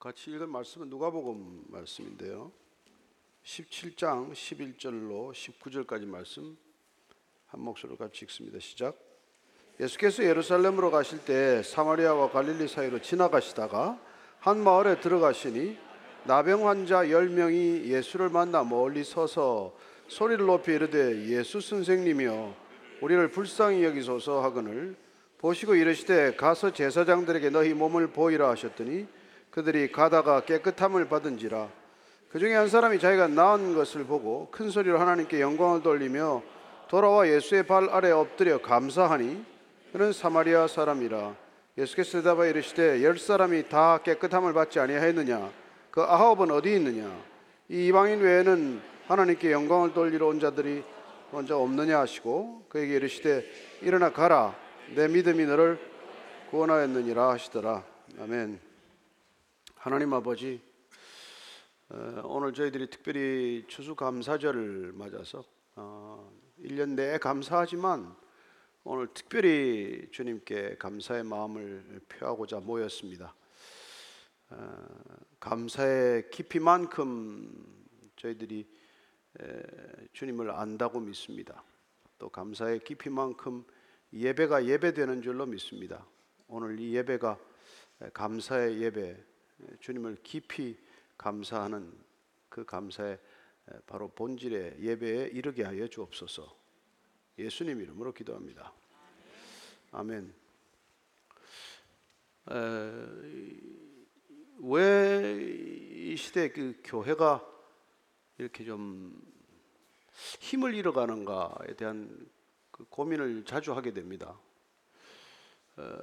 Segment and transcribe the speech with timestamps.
[0.00, 2.52] 같이 읽은 말씀은 누가복음 말씀인데요.
[3.44, 6.56] 17장 11절로 19절까지 말씀
[7.48, 8.60] 한 목소리로 같이 읽습니다.
[8.60, 8.96] 시작.
[9.80, 14.00] 예수께서 예루살렘으로 가실 때 사마리아와 갈릴리 사이로 지나가시다가
[14.38, 15.76] 한 마을에 들어가시니
[16.26, 19.76] 나병 환자 10명이 예수를 만나 멀리 서서
[20.06, 22.54] 소리를 높이 이르되 예수 선생님이여
[23.00, 24.94] 우리를 불쌍히 여기소서 하거늘
[25.38, 29.17] 보시고 이르시되 가서 제사장들에게 너희 몸을 보이라 하셨더니
[29.50, 31.68] 그들이 가다가 깨끗함을 받은지라
[32.30, 36.42] 그 중에 한 사람이 자기가 나은 것을 보고 큰 소리로 하나님께 영광을 돌리며
[36.88, 39.44] 돌아와 예수의 발 아래 엎드려 감사하니
[39.92, 41.34] 그는 사마리아 사람이라
[41.78, 45.50] 예수께서 대답하 이르시되 열 사람이 다 깨끗함을 받지 아니하였느냐?
[45.92, 47.08] 그 아홉은 어디 있느냐?
[47.68, 50.82] 이 이방인 외에는 하나님께 영광을 돌리러 온 자들이
[51.30, 53.44] 먼저 없느냐 하시고 그에게 이르시되
[53.82, 54.56] 일어나 가라.
[54.96, 55.78] 내 믿음이 너를
[56.50, 57.84] 구원하였느니라 하시더라.
[58.20, 58.67] 아멘
[59.88, 60.60] 하나님 아버지
[61.88, 65.42] 어, 오늘 저희들이 특별히 추수감사절을 맞아서
[65.76, 68.14] 어, 1년 내에 감사하지만
[68.84, 73.34] 오늘 특별히 주님께 감사의 마음을 표하고자 모였습니다.
[74.50, 74.86] 어,
[75.40, 77.50] 감사의 깊이만큼
[78.16, 78.68] 저희들이
[79.40, 79.62] 에,
[80.12, 81.64] 주님을 안다고 믿습니다.
[82.18, 83.64] 또 감사의 깊이만큼
[84.12, 86.04] 예배가 예배되는 줄로 믿습니다.
[86.46, 87.38] 오늘 이 예배가
[88.12, 89.16] 감사의 예배,
[89.80, 90.78] 주님을 깊이
[91.16, 91.92] 감사하는
[92.48, 93.18] 그 감사의
[93.86, 96.56] 바로 본질의 예배에 이르게 하여 주옵소서.
[97.38, 98.72] 예수님 이름으로 기도합니다.
[99.92, 100.34] 아멘.
[104.60, 105.78] 왜
[106.08, 107.46] 이 시대 그 교회가
[108.38, 109.22] 이렇게 좀
[110.40, 112.30] 힘을 잃어가는가에 대한
[112.70, 114.40] 그 고민을 자주 하게 됩니다.
[115.78, 115.98] 어,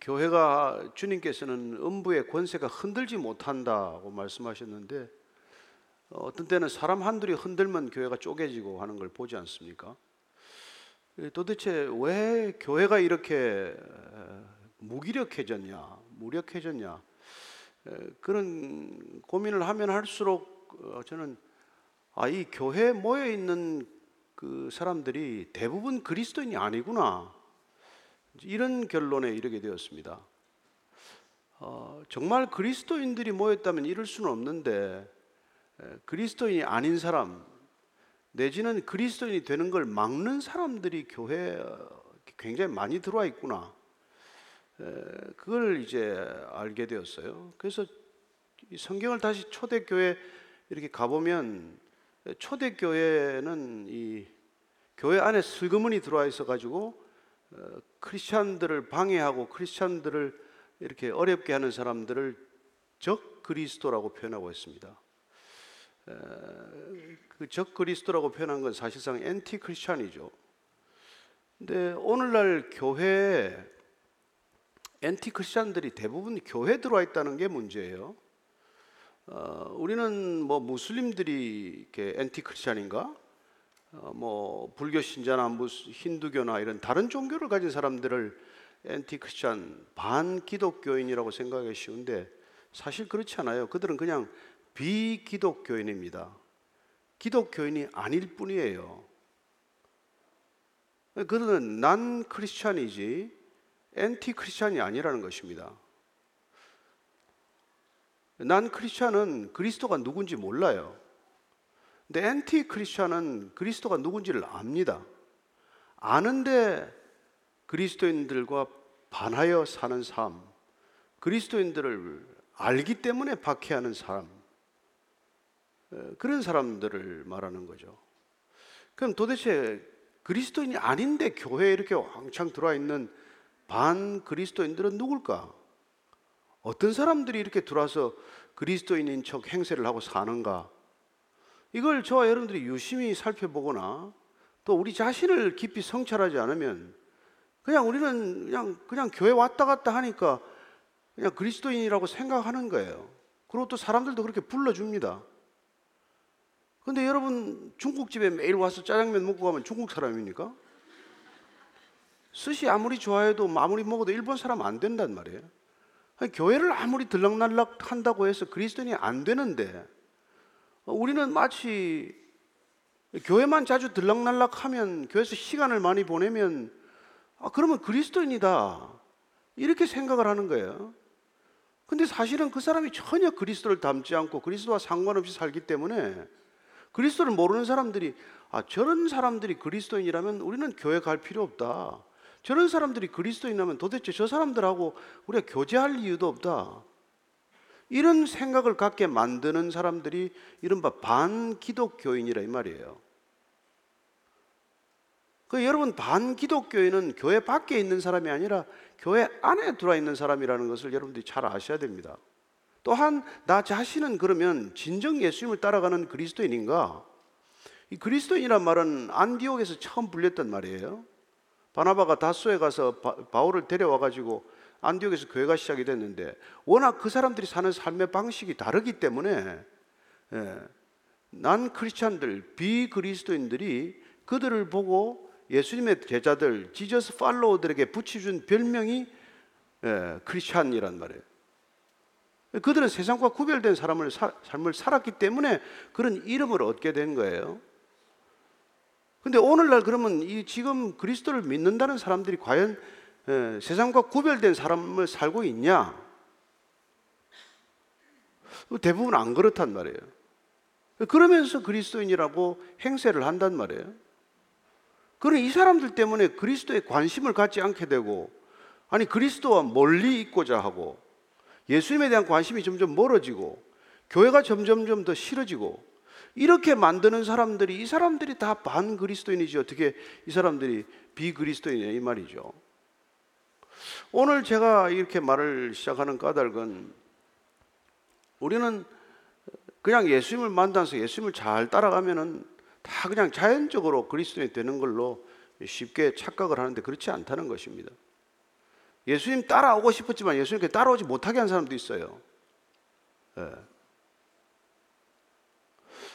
[0.00, 5.10] 교회가 주님께서는 음부의 권세가 흔들지 못한다고 말씀하셨는데
[6.10, 9.94] 어, 어떤 때는 사람 한둘이 흔들면 교회가 쪼개지고 하는 걸 보지 않습니까?
[11.32, 13.74] 도대체 왜 교회가 이렇게
[14.78, 17.00] 무기력해졌냐, 무력해졌냐
[18.20, 21.36] 그런 고민을 하면 할수록 어, 저는
[22.14, 23.86] 아, 이 교회에 모여 있는
[24.34, 27.35] 그 사람들이 대부분 그리스도인이 아니구나
[28.42, 30.20] 이런 결론에 이르게 되었습니다.
[31.58, 35.10] 어, 정말 그리스도인들이 모였다면 이럴 수는 없는데
[36.04, 37.44] 그리스도인이 아닌 사람
[38.32, 41.62] 내지는 그리스도인이 되는 걸 막는 사람들이 교회에
[42.36, 43.74] 굉장히 많이 들어와 있구나.
[45.36, 46.14] 그걸 이제
[46.50, 47.54] 알게 되었어요.
[47.56, 47.86] 그래서
[48.76, 50.18] 성경을 다시 초대교회
[50.68, 51.78] 이렇게 가보면
[52.38, 54.26] 초대교회는 이
[54.98, 57.05] 교회 안에 슬그머니 들어와 있어 가지고 어,
[58.00, 60.46] 크리스천들을 방해하고 크리스천들을
[60.80, 62.36] 이렇게 어렵게 하는 사람들을
[62.98, 65.00] 적 그리스도라고 표현하고 있습니다.
[67.28, 70.30] 그적 그리스도라고 표현한 건 사실상 엔티 크리스천이죠.
[71.58, 73.56] 근데 오늘날 교회에
[75.02, 78.16] anti-Christian들이 대부분 교회 들어와 있다는 게 문제예요.
[79.26, 83.14] 어, 우리는 뭐 무슬림들이 이렇게 anti-Christian인가?
[83.92, 88.38] 어, 뭐 불교 신자나 무슨 힌두교나 이런 다른 종교를 가진 사람들을
[88.84, 92.30] anti-Christian 반 기독교인이라고 생각하기 쉬운데
[92.72, 93.66] 사실 그렇지 않아요.
[93.68, 94.30] 그들은 그냥
[94.74, 96.36] 비기독교인입니다.
[97.18, 99.04] 기독교인이 아닐 뿐이에요.
[101.14, 103.34] 그들은 non-Christian이지
[103.94, 105.72] anti-Christian이 아니라는 것입니다.
[108.36, 111.05] non-Christian은 그리스도가 누군지 몰라요.
[112.06, 115.04] 근데 anti-Christian은 그리스도가 누군지를 압니다.
[115.96, 116.92] 아는데
[117.66, 118.66] 그리스도인들과
[119.10, 120.42] 반하여 사는 삶,
[121.20, 124.28] 그리스도인들을 알기 때문에 박해하는 사람,
[126.18, 127.98] 그런 사람들을 말하는 거죠.
[128.94, 129.82] 그럼 도대체
[130.22, 133.12] 그리스도인이 아닌데 교회에 이렇게 왕창 들어와 있는
[133.68, 135.52] 반 그리스도인들은 누굴까?
[136.62, 138.14] 어떤 사람들이 이렇게 들어와서
[138.54, 140.70] 그리스도인인 척 행세를 하고 사는가?
[141.76, 144.10] 이걸 저와 여러분들이 유심히 살펴보거나
[144.64, 146.94] 또 우리 자신을 깊이 성찰하지 않으면
[147.60, 150.40] 그냥 우리는 그냥 그냥 교회 왔다 갔다 하니까
[151.14, 153.10] 그냥 그리스도인이라고 생각하는 거예요.
[153.46, 155.22] 그리고 또 사람들도 그렇게 불러줍니다.
[156.82, 160.54] 근데 여러분 중국집에 매일 와서 짜장면 먹고 가면 중국 사람입니까?
[162.32, 165.42] 스시 아무리 좋아해도 아무리 먹어도 일본 사람 안 된단 말이에요.
[166.32, 169.86] 교회를 아무리 들락날락 한다고 해서 그리스도인이 안 되는데
[170.86, 172.14] 우리는 마치
[173.24, 176.72] 교회만 자주 들락날락 하면 교회에서 시간을 많이 보내면
[177.38, 178.92] 아, 그러면 그리스도인이다.
[179.56, 180.94] 이렇게 생각을 하는 거예요.
[181.86, 186.26] 근데 사실은 그 사람이 전혀 그리스도를 닮지 않고 그리스도와 상관없이 살기 때문에
[186.92, 188.14] 그리스도를 모르는 사람들이
[188.50, 192.02] 아 저런 사람들이 그리스도인이라면 우리는 교회 갈 필요 없다.
[192.42, 194.94] 저런 사람들이 그리스도인이라면 도대체 저 사람들하고
[195.26, 196.82] 우리가 교제할 이유도 없다.
[197.88, 203.00] 이런 생각을 갖게 만드는 사람들이 이른바 반기독교인이라 이 말이에요.
[205.48, 208.64] 그 여러분 반기독교인은 교회 밖에 있는 사람이 아니라
[208.98, 212.16] 교회 안에 들어와 있는 사람이라는 것을 여러분들이 잘 아셔야 됩니다.
[212.82, 217.04] 또한 나 자신은 그러면 진정 예수님을 따라가는 그리스도인인가?
[217.90, 221.04] 이 그리스도인이란 말은 안디옥에서 처음 불렸단 말이에요.
[221.72, 224.44] 바나바가 다소에 가서 바, 울을 데려와 가지고
[224.80, 226.34] 안디옥에서 교회가 시작이 됐는데
[226.64, 229.58] 워낙 그 사람들이 사는 삶의 방식이 다르기 때문에
[230.32, 230.58] 예,
[231.30, 239.06] 난 크리스찬들 비그리스도인들이 그들을 보고 예수님의 제자들 지저스 팔로우들에게 붙여준 별명이
[239.84, 241.22] 예, 크리스찬이란 말이에요.
[242.62, 245.60] 그들은 세상과 구별된 사람을 사, 삶을 살았기 때문에
[245.92, 247.60] 그런 이름을 얻게 된 거예요.
[249.22, 252.78] 근데 오늘날 그러면 이 지금 그리스도를 믿는다는 사람들이 과연
[253.28, 255.94] 예, 세상과 구별된 사람을 살고 있냐?
[258.80, 259.96] 대부분 안 그렇단 말이에요.
[261.08, 263.92] 그러면서 그리스도인이라고 행세를 한단 말이에요.
[265.18, 268.30] 그럼 이 사람들 때문에 그리스도에 관심을 갖지 않게 되고,
[268.88, 270.98] 아니, 그리스도와 멀리 있고자 하고,
[271.68, 273.62] 예수님에 대한 관심이 점점 멀어지고,
[274.10, 275.82] 교회가 점점점 더 싫어지고,
[276.34, 279.94] 이렇게 만드는 사람들이, 이 사람들이 다 반 그리스도인이지, 어떻게
[280.26, 280.84] 이 사람들이
[281.14, 282.52] 비그리스도인이냐, 이 말이죠.
[284.12, 286.92] 오늘 제가 이렇게 말을 시작하는 까닭은
[288.40, 288.84] 우리는
[289.82, 292.44] 그냥 예수님을 만나서 예수님을 잘 따라가면은
[292.82, 295.24] 다 그냥 자연적으로 그리스도인이 되는 걸로
[295.64, 297.90] 쉽게 착각을 하는데 그렇지 않다는 것입니다.
[299.06, 302.20] 예수님 따라오고 싶었지만 예수님께 따라오지 못하게 한 사람도 있어요.
[303.36, 303.50] 네.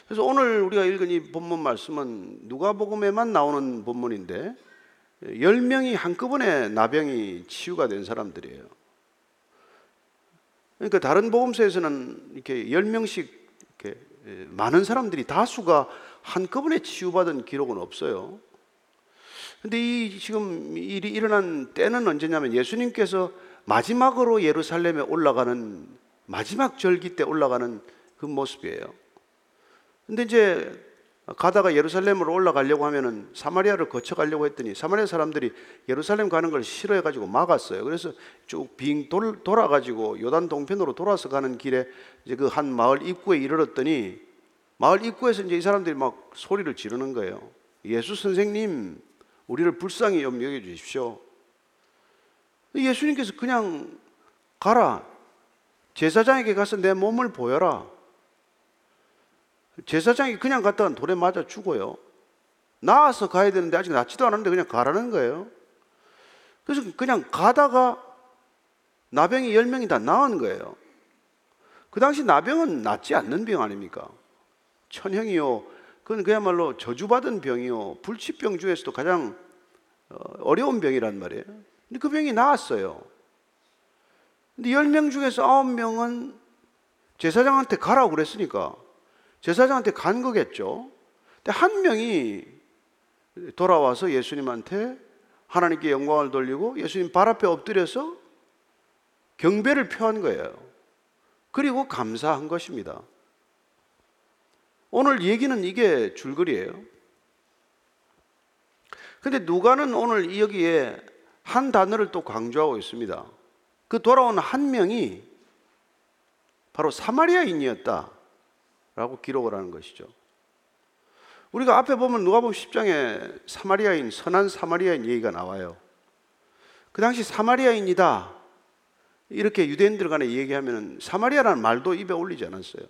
[0.06, 4.54] 그래서 오늘 우리가 읽은 이 본문 말씀은 누가복음에만 나오는 본문인데
[5.40, 8.62] 열 명이 한꺼번에 나병이 치유가 된 사람들이에요.
[10.78, 14.00] 그러니까 다른 복음서에서는 이렇게 열 명씩 이렇게
[14.48, 15.88] 많은 사람들이 다수가
[16.22, 18.40] 한꺼번에 치유받은 기록은 없어요.
[19.60, 23.32] 근데 이 지금 일이 일어난 때는 언제냐면 예수님께서
[23.64, 25.86] 마지막으로 예루살렘에 올라가는
[26.26, 27.80] 마지막 절기 때 올라가는
[28.16, 28.92] 그 모습이에요.
[30.06, 30.91] 근데 이제
[31.36, 35.52] 가다가 예루살렘으로 올라가려고 하면은 사마리아를 거쳐 가려고 했더니 사마리아 사람들이
[35.88, 37.84] 예루살렘 가는 걸 싫어해 가지고 막았어요.
[37.84, 38.12] 그래서
[38.46, 41.86] 쭉 빙 돌아 가지고 요단 동편으로 돌아서 가는 길에
[42.24, 44.20] 이제 그 한 마을 입구에 이르렀더니
[44.76, 47.40] 마을 입구에서 이제 이 사람들이 막 소리를 지르는 거예요.
[47.84, 49.00] 예수 선생님,
[49.46, 51.20] 우리를 불쌍히 염려해 주십시오.
[52.74, 53.98] 예수님께서 그냥
[54.58, 55.06] 가라.
[55.94, 57.86] 제사장에게 가서 내 몸을 보여라.
[59.86, 61.96] 제사장이 그냥 갔다가 돌에 맞아 죽어요.
[62.80, 65.46] 나와서 가야 되는데 아직 낫지도 않았는데 그냥 가라는 거예요.
[66.64, 68.02] 그래서 그냥 가다가
[69.10, 70.76] 나병이 10명이 다 나은 거예요.
[71.90, 74.08] 그 당시 나병은 낫지 않는 병 아닙니까?
[74.88, 75.64] 천형이요.
[76.02, 77.98] 그건 그야말로 저주받은 병이요.
[78.02, 79.36] 불치병 중에서도 가장
[80.08, 81.44] 어, 어려운 병이란 말이에요.
[81.44, 83.00] 근데 그 병이 나았어요.
[84.56, 86.34] 근데 10명 중에서 9명은
[87.18, 88.74] 제사장한테 가라고 그랬으니까
[89.42, 90.90] 제사장한테 간 거겠죠.
[91.36, 92.44] 근데 한 명이
[93.56, 94.98] 돌아와서 예수님한테
[95.48, 98.16] 하나님께 영광을 돌리고 예수님 발 앞에 엎드려서
[99.36, 100.54] 경배를 표한 거예요.
[101.50, 103.02] 그리고 감사한 것입니다.
[104.90, 106.80] 오늘 얘기는 이게 줄거리예요.
[109.20, 111.00] 근데 누가는 오늘 여기에
[111.42, 113.26] 한 단어를 또 강조하고 있습니다.
[113.88, 115.22] 그 돌아온 한 명이
[116.72, 118.10] 바로 사마리아인이었다.
[118.94, 120.06] 라고 기록을 하는 것이죠.
[121.52, 125.76] 우리가 앞에 보면 누가 보면 10장에 사마리아인, 선한 사마리아인 얘기가 나와요.
[126.92, 128.34] 그 당시 사마리아인이다.
[129.30, 132.84] 이렇게 유대인들 간에 얘기하면 사마리아라는 말도 입에 올리지 않았어요.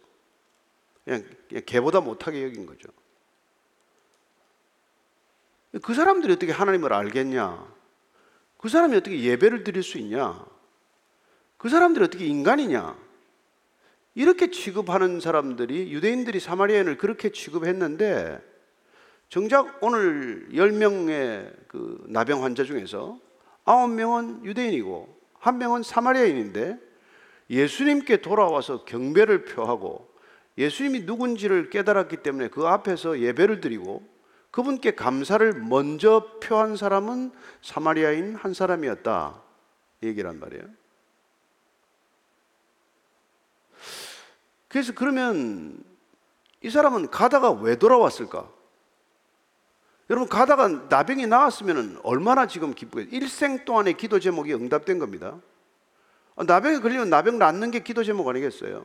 [1.04, 2.88] 그냥, 그냥 개보다 못하게 여긴 거죠.
[5.82, 7.73] 그 사람들이 어떻게 하나님을 알겠냐?
[8.59, 10.44] 그 사람이 어떻게 예배를 드릴 수 있냐?
[11.56, 12.97] 그 사람들이 어떻게 인간이냐?
[14.14, 18.40] 이렇게 취급하는 사람들이 유대인들이 사마리아인을 그렇게 취급했는데
[19.28, 23.19] 정작 오늘 10명의 그 나병 환자 중에서
[23.64, 26.78] 9명은 유대인이고 한 명은 사마리아인인데
[27.49, 30.12] 예수님께 돌아와서 경배를 표하고
[30.59, 34.07] 예수님이 누군지를 깨달았기 때문에 그 앞에서 예배를 드리고
[34.50, 39.42] 그분께 감사를 먼저 표한 사람은 사마리아인 한 사람이었다.
[40.02, 40.81] 얘기란 말이에요.
[44.73, 45.85] 그래서 그러면
[46.62, 48.49] 이 사람은 가다가 왜 돌아왔을까?
[50.09, 55.38] 여러분 가다가 나병이 나왔으면 얼마나 지금 기쁘겠 일생 동안의 기도 제목이 응답된 겁니다.
[56.37, 58.83] 아, 나병에 걸리면 나병 낫는 게 기도 제목 아니겠어요?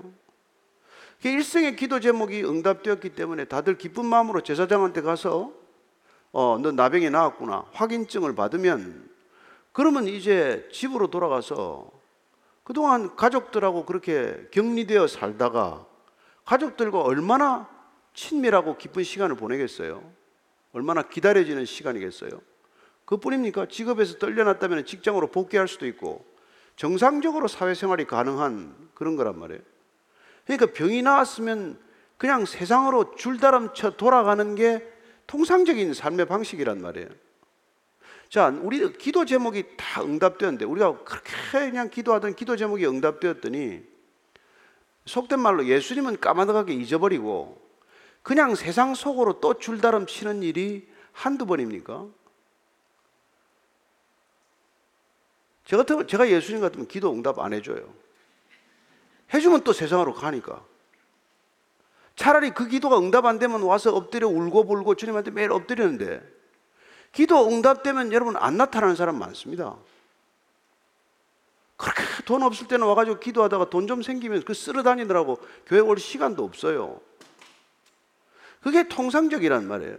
[1.24, 5.54] 일생의 기도 제목이 응답되었기 때문에 다들 기쁜 마음으로 제사장한테 가서
[6.34, 9.10] 어, 너 나병이 나왔구나 확인증을 받으면
[9.72, 11.97] 그러면 이제 집으로 돌아가서
[12.68, 15.86] 그동안 가족들하고 그렇게 격리되어 살다가
[16.44, 17.70] 가족들과 얼마나
[18.14, 20.04] 친밀하고 기쁜 시간을 보내겠어요?
[20.74, 22.42] 얼마나 기다려지는 시간이겠어요?
[23.06, 23.68] 그뿐입니까?
[23.70, 26.26] 직업에서 떨려났다면 직장으로 복귀할 수도 있고
[26.76, 29.62] 정상적으로 사회생활이 가능한 그런 거란 말이에요.
[30.44, 31.80] 그러니까 병이 나왔으면
[32.18, 34.86] 그냥 세상으로 줄다람쳐 돌아가는 게
[35.26, 37.08] 통상적인 삶의 방식이란 말이에요.
[38.30, 41.32] 자, 우리 기도 제목이 다 응답되었는데 우리가 그렇게
[41.70, 43.84] 그냥 기도하던 기도 제목이 응답되었더니
[45.06, 47.66] 속된 말로 예수님은 까마득하게 잊어버리고
[48.22, 52.06] 그냥 세상 속으로 또 줄다름 치는 일이 한두 번입니까?
[55.64, 57.94] 제가, 제가 예수님 같으면 기도 응답 안 해줘요.
[59.34, 60.64] 해주면 또 세상으로 가니까.
[62.16, 66.37] 차라리 그 기도가 응답 안 되면 와서 엎드려 울고 불고 주님한테 매일 엎드리는데
[67.18, 69.76] 기도 응답되면 여러분 안 나타나는 사람 많습니다.
[71.76, 76.44] 그렇게 돈 없을 때는 와가지고 기도하다가 돈 좀 생기면 그 쓸어 다니느라고 교회 올 시간도
[76.44, 77.02] 없어요.
[78.62, 79.98] 그게 통상적이란 말이에요.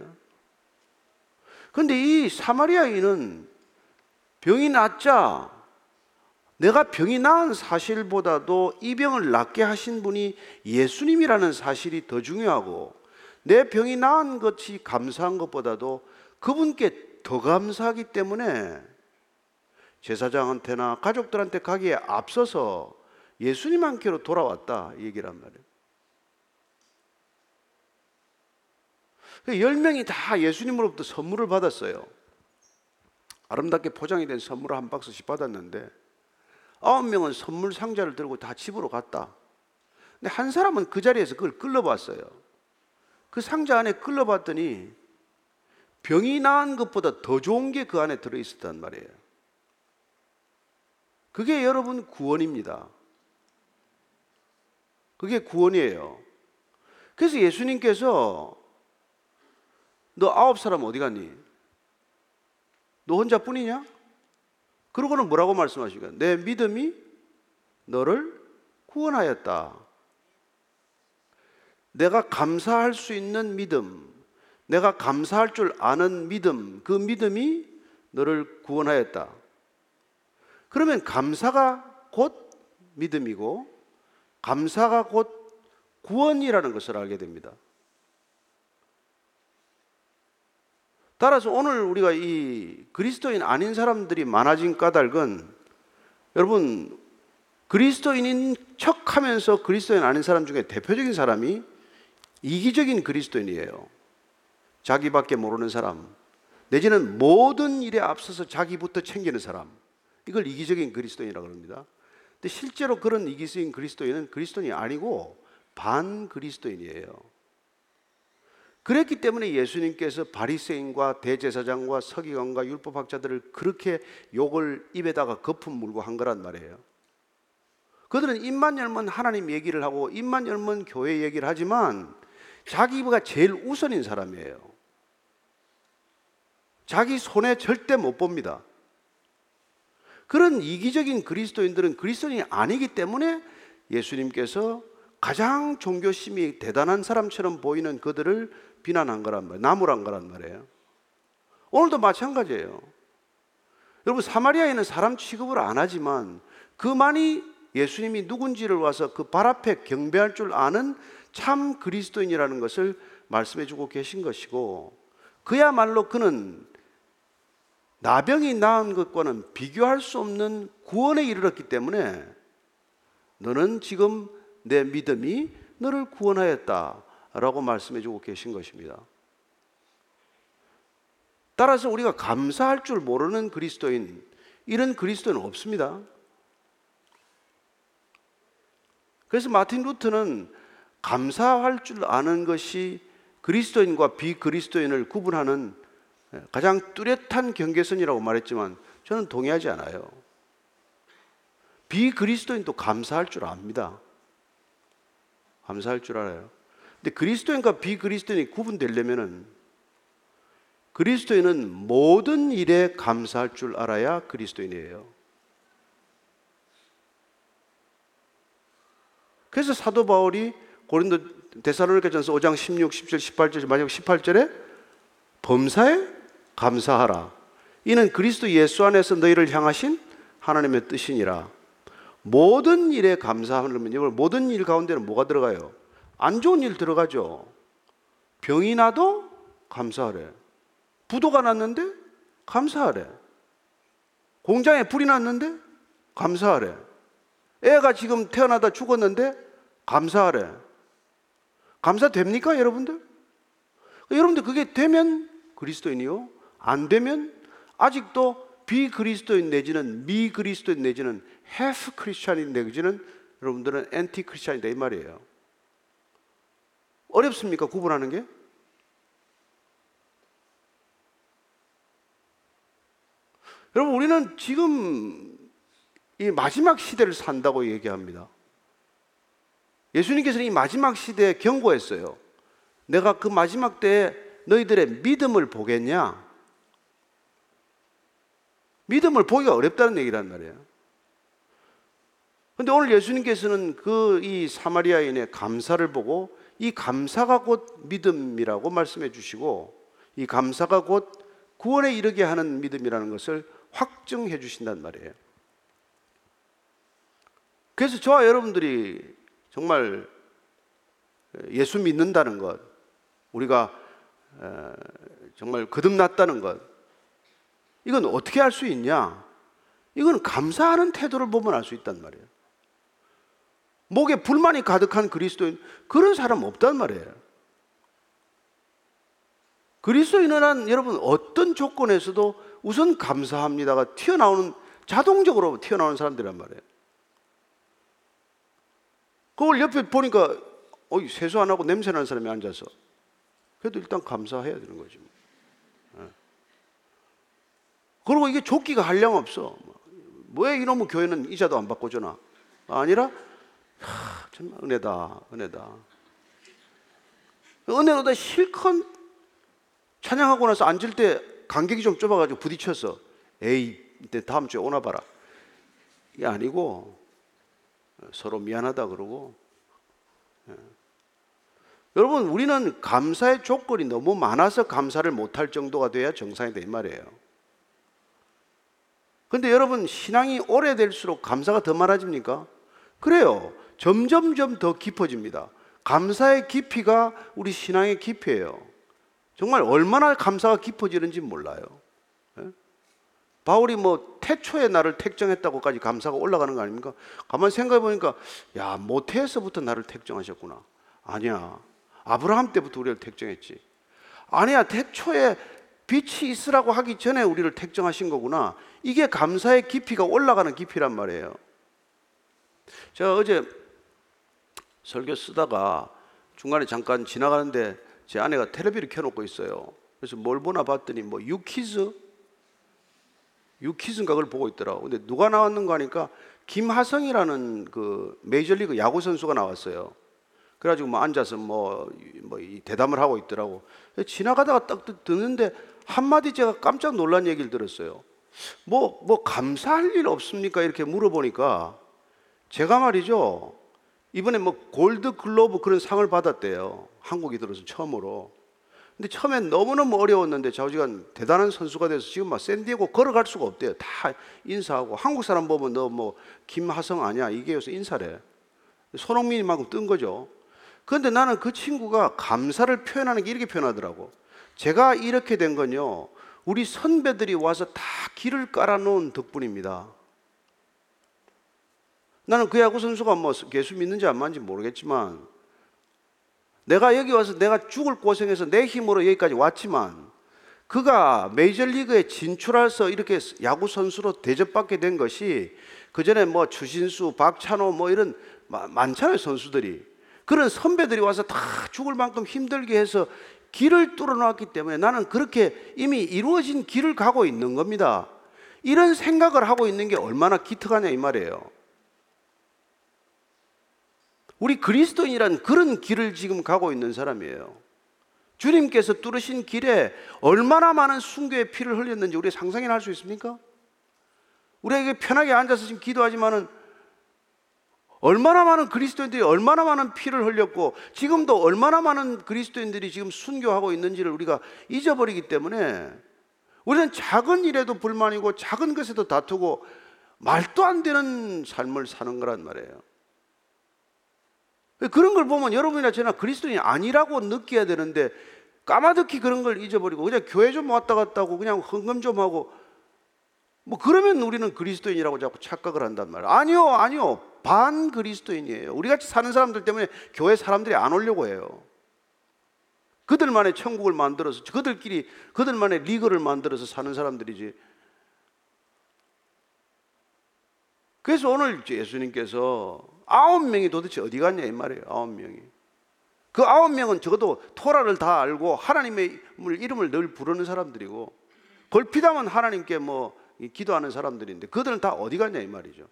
[1.73, 3.49] 그런데 이 사마리아인은
[4.39, 5.51] 병이 낫자
[6.55, 12.93] 내가 병이 나은 사실보다도 이 병을 낫게 하신 분이 예수님이라는 사실이 더 중요하고
[13.43, 16.07] 내 병이 나은 것이 감사한 것보다도
[16.39, 18.81] 그분께 더 감사하기 때문에
[20.01, 22.97] 제사장한테나 가족들한테 가기에 앞서서
[23.39, 25.69] 예수님한테로 돌아왔다 이 얘기란 말이에요.
[29.45, 32.05] 그열 명이 다 예수님으로부터 선물을 받았어요.
[33.47, 35.89] 아름답게 포장이 된 선물을 한 박스씩 받았는데
[36.81, 39.33] 아홉 명은 선물 상자를 들고 다 집으로 갔다.
[40.19, 42.21] 근데 한 사람은 그 자리에서 그걸 끌러봤어요.
[43.29, 44.93] 그 상자 안에 끌러봤더니
[46.03, 49.07] 병이 나은 것보다 더 좋은 게 그 안에 들어있었단 말이에요.
[51.31, 52.87] 그게 여러분 구원입니다.
[55.17, 56.19] 그게 구원이에요.
[57.15, 58.57] 그래서 예수님께서
[60.15, 61.31] 너 아홉 사람 어디 갔니?
[63.05, 63.85] 너 혼자뿐이냐?
[64.91, 66.93] 그러고는 뭐라고 말씀하시니까 내 믿음이
[67.85, 68.39] 너를
[68.85, 69.73] 구원하였다.
[71.91, 74.18] 내가 감사할 수 있는 믿음,
[74.69, 77.65] 내가 감사할 줄 아는 믿음, 그 믿음이
[78.11, 79.27] 너를 구원하였다.
[80.69, 82.51] 그러면 감사가 곧
[82.93, 83.65] 믿음이고,
[84.43, 85.35] 감사가 곧
[86.03, 87.51] 구원이라는 것을 알게 됩니다.
[91.17, 95.49] 따라서 오늘 우리가 이 그리스도인 아닌 사람들이 많아진 까닭은
[96.35, 96.97] 여러분
[97.67, 101.63] 그리스도인인 척 하면서 그리스도인 아닌 사람 중에 대표적인 사람이
[102.43, 103.98] 이기적인 그리스도인이에요.
[104.89, 106.15] 자기밖에 모르는 사람.
[106.69, 109.69] 내지는 모든 일에 앞서서 자기부터 챙기는 사람.
[110.27, 111.85] 이걸 이기적인 그리스도인이라고 합니다.
[112.33, 117.05] 근데 실제로 그런 이기적인 그리스도인은 그리스도인이 아니고 반 그리스도인이에요.
[118.81, 123.99] 그랬기 때문에 예수님께서 바리새인과 대제사장과 서기관과 율법학자들을 그렇게
[124.33, 126.79] 욕을 입에다가 거품 물고 한 거란 말이에요.
[128.07, 132.11] 그들은 입만 열면 하나님 얘기를 하고 입만 열면 교회 얘기를 하지만
[132.65, 134.68] 자기가 제일 우선인 사람이에요.
[136.89, 138.63] 자기 손에 절대 못 봅니다.
[140.25, 143.43] 그런 이기적인 그리스도인들은 그리스도인이 아니기 때문에
[143.91, 144.81] 예수님께서
[145.21, 149.61] 가장 종교심이 대단한 사람처럼 보이는 그들을 비난한 거란 말이에요.
[149.61, 150.65] 나무란 거란 말이에요.
[151.69, 152.81] 오늘도 마찬가지예요.
[154.07, 156.41] 여러분 사마리아에는 사람 취급을 안 하지만
[156.75, 157.43] 그만이
[157.75, 160.95] 예수님이 누군지를 와서 그 발 앞에 경배할 줄 아는
[161.33, 164.97] 참 그리스도인이라는 것을 말씀해 주고 계신 것이고
[165.43, 166.67] 그야말로 그는
[167.99, 172.25] 나병이 나은 것과는 비교할 수 없는 구원에 이르렀기 때문에
[173.39, 174.27] 너는 지금
[174.63, 177.03] 내 믿음이 너를 구원하였다.
[177.33, 178.97] 라고 말씀해 주고 계신 것입니다.
[181.55, 184.23] 따라서 우리가 감사할 줄 모르는 그리스도인,
[184.65, 185.99] 이런 그리스도는 없습니다.
[189.27, 190.51] 그래서 마틴 루트는
[191.01, 192.99] 감사할 줄 아는 것이
[193.41, 195.75] 그리스도인과 비그리스도인을 구분하는
[196.51, 200.09] 가장 뚜렷한 경계선이라고 말했지만 저는 동의하지 않아요.
[201.89, 203.99] 비그리스도인도 감사할 줄 압니다.
[205.65, 206.49] 감사할 줄 알아요.
[207.01, 209.45] 근데 그리스도인과 비그리스도인이 구분되려면은
[210.93, 215.07] 그리스도인은 모든 일에 감사할 줄 알아야 그리스도인이에요.
[219.49, 220.53] 그래서 사도 바울이
[220.87, 224.51] 고린도 데살로니가전서 5장 16, 17, 18절 마지막 18절에
[225.41, 226.18] 범사에
[226.59, 227.31] 감사하라.
[227.85, 229.97] 이는 그리스도 예수 안에서 너희를 향하신
[230.41, 231.49] 하나님의 뜻이니라.
[232.21, 235.71] 모든 일에 감사하면 이걸 모든 일 가운데는 뭐가 들어가요?
[236.17, 237.47] 안 좋은 일 들어가죠.
[238.41, 239.29] 병이 나도
[239.69, 240.29] 감사하래.
[241.07, 241.93] 부도가 났는데
[242.45, 243.07] 감사하래.
[244.41, 245.55] 공장에 불이 났는데
[246.13, 246.75] 감사하래.
[247.63, 249.33] 애가 지금 태어나다 죽었는데
[249.85, 250.49] 감사하래.
[251.81, 253.01] 감사됩니까, 여러분들?
[254.11, 256.38] 여러분들 그게 되면 그리스도인이요.
[256.59, 257.33] 안 되면
[257.77, 261.25] 아직도 비그리스도인 내지는 미그리스도인 내지는
[261.59, 263.03] half 크리스찬인 내지는
[263.41, 265.19] 여러분들은 엔티 크리스찬이다 이 말이에요.
[267.09, 267.65] 어렵습니까?
[267.65, 268.23] 구분하는 게?
[273.75, 275.37] 여러분 우리는 지금
[276.17, 278.27] 이 마지막 시대를 산다고 얘기합니다.
[279.95, 282.17] 예수님께서는 이 마지막 시대에 경고했어요.
[282.85, 284.13] 내가 그 마지막 때에
[284.45, 286.28] 너희들의 믿음을 보겠냐?
[288.89, 290.69] 믿음을 보기가 어렵다는 얘기란 말이에요.
[292.55, 299.79] 근데 오늘 예수님께서는 그 이 사마리아인의 감사를 보고 이 감사가 곧 믿음이라고 말씀해 주시고
[300.17, 301.09] 이 감사가 곧
[301.57, 305.11] 구원에 이르게 하는 믿음이라는 것을 확증해 주신단 말이에요.
[307.75, 309.15] 그래서 저와 여러분들이
[309.51, 310.07] 정말
[311.51, 312.59] 예수 믿는다는 것,
[313.31, 313.71] 우리가
[315.35, 316.59] 정말 거듭났다는 것,
[317.89, 319.25] 이건 어떻게 할수 있냐?
[319.95, 322.23] 이건 감사하는 태도를 보면 알 수 있단 말이에요.
[323.87, 327.11] 목에 불만이 가득한 그리스도인, 그런 사람 없단 말이에요.
[329.81, 334.53] 그리스도인은 한 여러분 어떤 조건에서도 우선 감사합니다가 튀어나오는
[334.85, 336.61] 자동적으로 튀어나오는 사람들이란 말이에요.
[339.33, 340.37] 그걸 옆에 보니까
[340.89, 342.67] 어 세수 안 하고 냄새 나는 사람이 앉아서
[343.59, 344.99] 그래도 일단 감사해야 되는 거지.
[344.99, 345.07] 뭐.
[346.05, 346.09] 예.
[348.09, 349.55] 그리고 이게 조끼가 한량 없어.
[350.35, 352.17] 왜 이놈의 교회는 이자도 안 받고 주나?
[352.67, 353.11] 아니라
[353.77, 355.69] 하, 정말 은혜다, 은혜다.
[357.69, 358.83] 은혜로다 실컷
[360.01, 362.97] 찬양하고 나서 앉을 때 간격이 좀 좁아가지고 부딪혔어.
[363.43, 363.79] 에이,
[364.25, 364.99] 다음 주에 오나 봐라.
[366.15, 366.99] 이게 아니고
[368.11, 369.35] 서로 미안하다 그러고.
[370.49, 370.55] 예.
[371.95, 377.28] 여러분, 우리는 감사의 조건이 너무 많아서 감사를 못할 정도가 돼야 정상이 된 말이에요.
[379.29, 382.47] 근데 여러분, 신앙이 오래될수록 감사가 더 많아집니까?
[382.99, 383.53] 그래요.
[383.77, 385.49] 점점점 더 깊어집니다.
[385.83, 388.59] 감사의 깊이가 우리 신앙의 깊이에요.
[389.37, 391.61] 정말 얼마나 감사가 깊어지는지 몰라요.
[392.39, 392.49] 예?
[393.45, 396.91] 바울이 뭐 태초에 나를 택정했다고까지 감사가 올라가는 거 아닙니까?
[397.29, 398.15] 가만 생각해 보니까
[398.57, 400.61] 야 모태에서부터 나를 택정하셨구나.
[401.03, 401.57] 아니야.
[402.03, 403.59] 아브라함 때부터 우리를 택정했지.
[404.29, 405.37] 아니야 태초에
[405.89, 408.55] 빛이 있으라고 하기 전에 우리를 택정하신 거구나.
[408.83, 411.33] 이게 감사의 깊이가 올라가는 깊이란 말이에요.
[412.93, 413.43] 제가 어제
[414.83, 415.89] 설교 쓰다가
[416.35, 417.75] 중간에 잠깐 지나가는데
[418.05, 419.73] 제 아내가 텔레비를 켜놓고 있어요.
[419.99, 421.91] 그래서 뭘 보나 봤더니 뭐 유키즈
[423.63, 424.81] 유키즈인가 그걸 보고 있더라고.
[424.81, 426.09] 근데 누가 나왔는가 하니까
[426.45, 429.91] 김하성이라는 그 메이저리그 야구 선수가 나왔어요.
[430.59, 431.89] 그래가지고 뭐 앉아서 뭐,
[432.21, 433.63] 뭐 대담을 하고 있더라고.
[434.05, 435.51] 지나가다가 딱 듣는데
[435.89, 438.03] 한마디 제가 깜짝 놀란 얘기를 들었어요.
[438.63, 440.61] 뭐, 뭐 감사할 일 없습니까?
[440.61, 441.79] 이렇게 물어보니까
[442.49, 443.55] 제가 말이죠.
[444.13, 446.87] 이번에 뭐 골드 글로브 그런 상을 받았대요.
[446.99, 448.31] 한국이 들어서 처음으로.
[448.97, 453.73] 근데 처음엔 너무너무 어려웠는데 좌우지간 대단한 선수가 돼서 지금 막 샌디에고 걸어갈 수가 없대요.
[453.73, 454.13] 다
[454.45, 458.19] 인사하고 한국 사람 보면 너 뭐 김하성 아니야 이게 요새 인사래.
[458.95, 460.27] 손흥민만큼 뜬 거죠.
[460.85, 464.18] 그런데 나는 그 친구가 감사를 표현하는 게 이렇게 표현하더라고.
[464.59, 466.09] 제가 이렇게 된 건요.
[466.43, 467.81] 우리 선배들이 와서 다
[468.15, 469.87] 길을 깔아놓은 덕분입니다.
[472.25, 475.25] 나는 그 야구 선수가 뭐 예수 믿는지 안 믿는지 모르겠지만
[476.65, 480.09] 내가 여기 와서 내가 죽을 고생해서 내 힘으로 여기까지 왔지만
[480.67, 485.55] 그가 메이저리그에 진출해서 이렇게 야구 선수로 대접받게 된 것이
[485.93, 488.13] 그 전에 뭐 추신수, 박찬호 뭐 이런
[488.47, 489.87] 많잖아요 선수들이
[490.25, 491.37] 그런 선배들이 와서 다
[491.71, 493.07] 죽을 만큼 힘들게 해서
[493.51, 498.07] 길을 뚫어놨기 때문에 나는 그렇게 이미 이루어진 길을 가고 있는 겁니다.
[498.63, 501.41] 이런 생각을 하고 있는 게 얼마나 기특하냐 이 말이에요.
[504.39, 507.57] 우리 그리스도인이란 그런 길을 지금 가고 있는 사람이에요.
[508.37, 513.37] 주님께서 뚫으신 길에 얼마나 많은 순교의 피를 흘렸는지 우리 상상이나 할 수 있습니까?
[514.61, 516.47] 우리에게 편하게 앉아서 지금 기도하지만은
[518.01, 524.39] 얼마나 많은 그리스도인들이 얼마나 많은 피를 흘렸고 지금도 얼마나 많은 그리스도인들이 지금 순교하고 있는지를 우리가
[524.69, 525.91] 잊어버리기 때문에
[526.65, 529.65] 우리는 작은 일에도 불만이고 작은 것에도 다투고
[530.19, 532.81] 말도 안 되는 삶을 사는 거란 말이에요.
[534.91, 538.09] 그런 걸 보면 여러분이나 저나 그리스도인이 아니라고 느껴야 되는데
[538.65, 542.51] 까마득히 그런 걸 잊어버리고 그냥 교회 좀 왔다 갔다 하고 그냥 헌금 좀 하고
[543.63, 546.29] 뭐 그러면 우리는 그리스도인이라고 자꾸 착각을 한단 말이에요.
[546.31, 547.21] 아니요, 아니요.
[547.43, 548.73] 반 그리스도인이에요.
[548.73, 551.63] 우리 같이 사는 사람들 때문에 교회 사람들이 안 오려고 해요.
[553.05, 557.53] 그들만의 천국을 만들어서 그들끼리 그들만의 리그를 만들어서 사는 사람들이지.
[561.01, 564.83] 그래서 오늘 예수님께서 아홉 명이 도대체 어디 갔냐 이 말이에요.
[564.87, 565.39] 아홉 명이.
[566.31, 571.11] 그 아홉 명은 적어도 토라를 다 알고 하나님의 이름을 늘 부르는 사람들이고
[571.71, 575.87] 걸피다면 하나님께 뭐 기도하는 사람들인데 그들은 다 어디 갔냐 이 말이죠.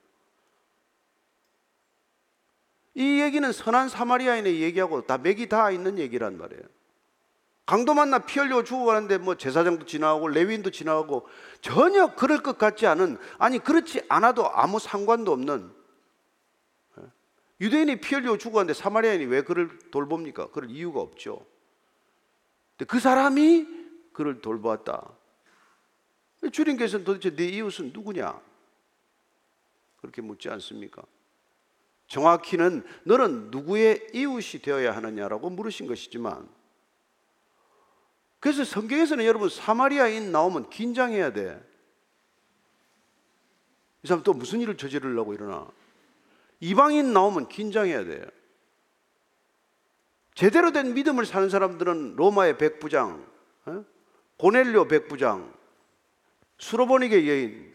[2.94, 6.64] 이 얘기는 선한 사마리아인의 얘기하고 다 맥이 다 있는 얘기란 말이에요.
[7.68, 11.28] 강도 만나 피 흘려 죽어가는데 뭐 제사장도 지나가고 레위인도 지나가고
[11.62, 15.70] 전혀 그럴 것 같지 않은 아니 그렇지 않아도 아무 상관도 없는
[16.98, 17.04] 예?
[17.60, 20.50] 유대인이 피 흘려 죽어가는데 사마리아인이 왜 그를 돌봅니까?
[20.52, 21.46] 그럴 이유가 없죠.
[22.88, 23.68] 그 사람이
[24.14, 25.17] 그를 돌보았다.
[26.52, 28.39] 주님께서는 도대체 네 이웃은 누구냐?
[29.97, 31.04] 그렇게 묻지 않습니까?
[32.08, 36.47] 정확히는 너는 누구의 이웃이 되어야 하느냐라고 물으신 것이지만
[38.39, 41.62] 그래서 성경에서는 여러분 사마리아인 나오면 긴장해야 돼.
[44.04, 45.67] 이 사람 또 무슨 일을 저지르려고 이러나.
[46.60, 48.26] 이방인 나오면 긴장해야 돼요.
[50.34, 53.28] 제대로 된 믿음을 사는 사람들은 로마의 백부장,
[53.65, 53.86] 어?
[54.38, 55.52] 고넬료 백부장,
[56.58, 57.74] 수로보니게 여인,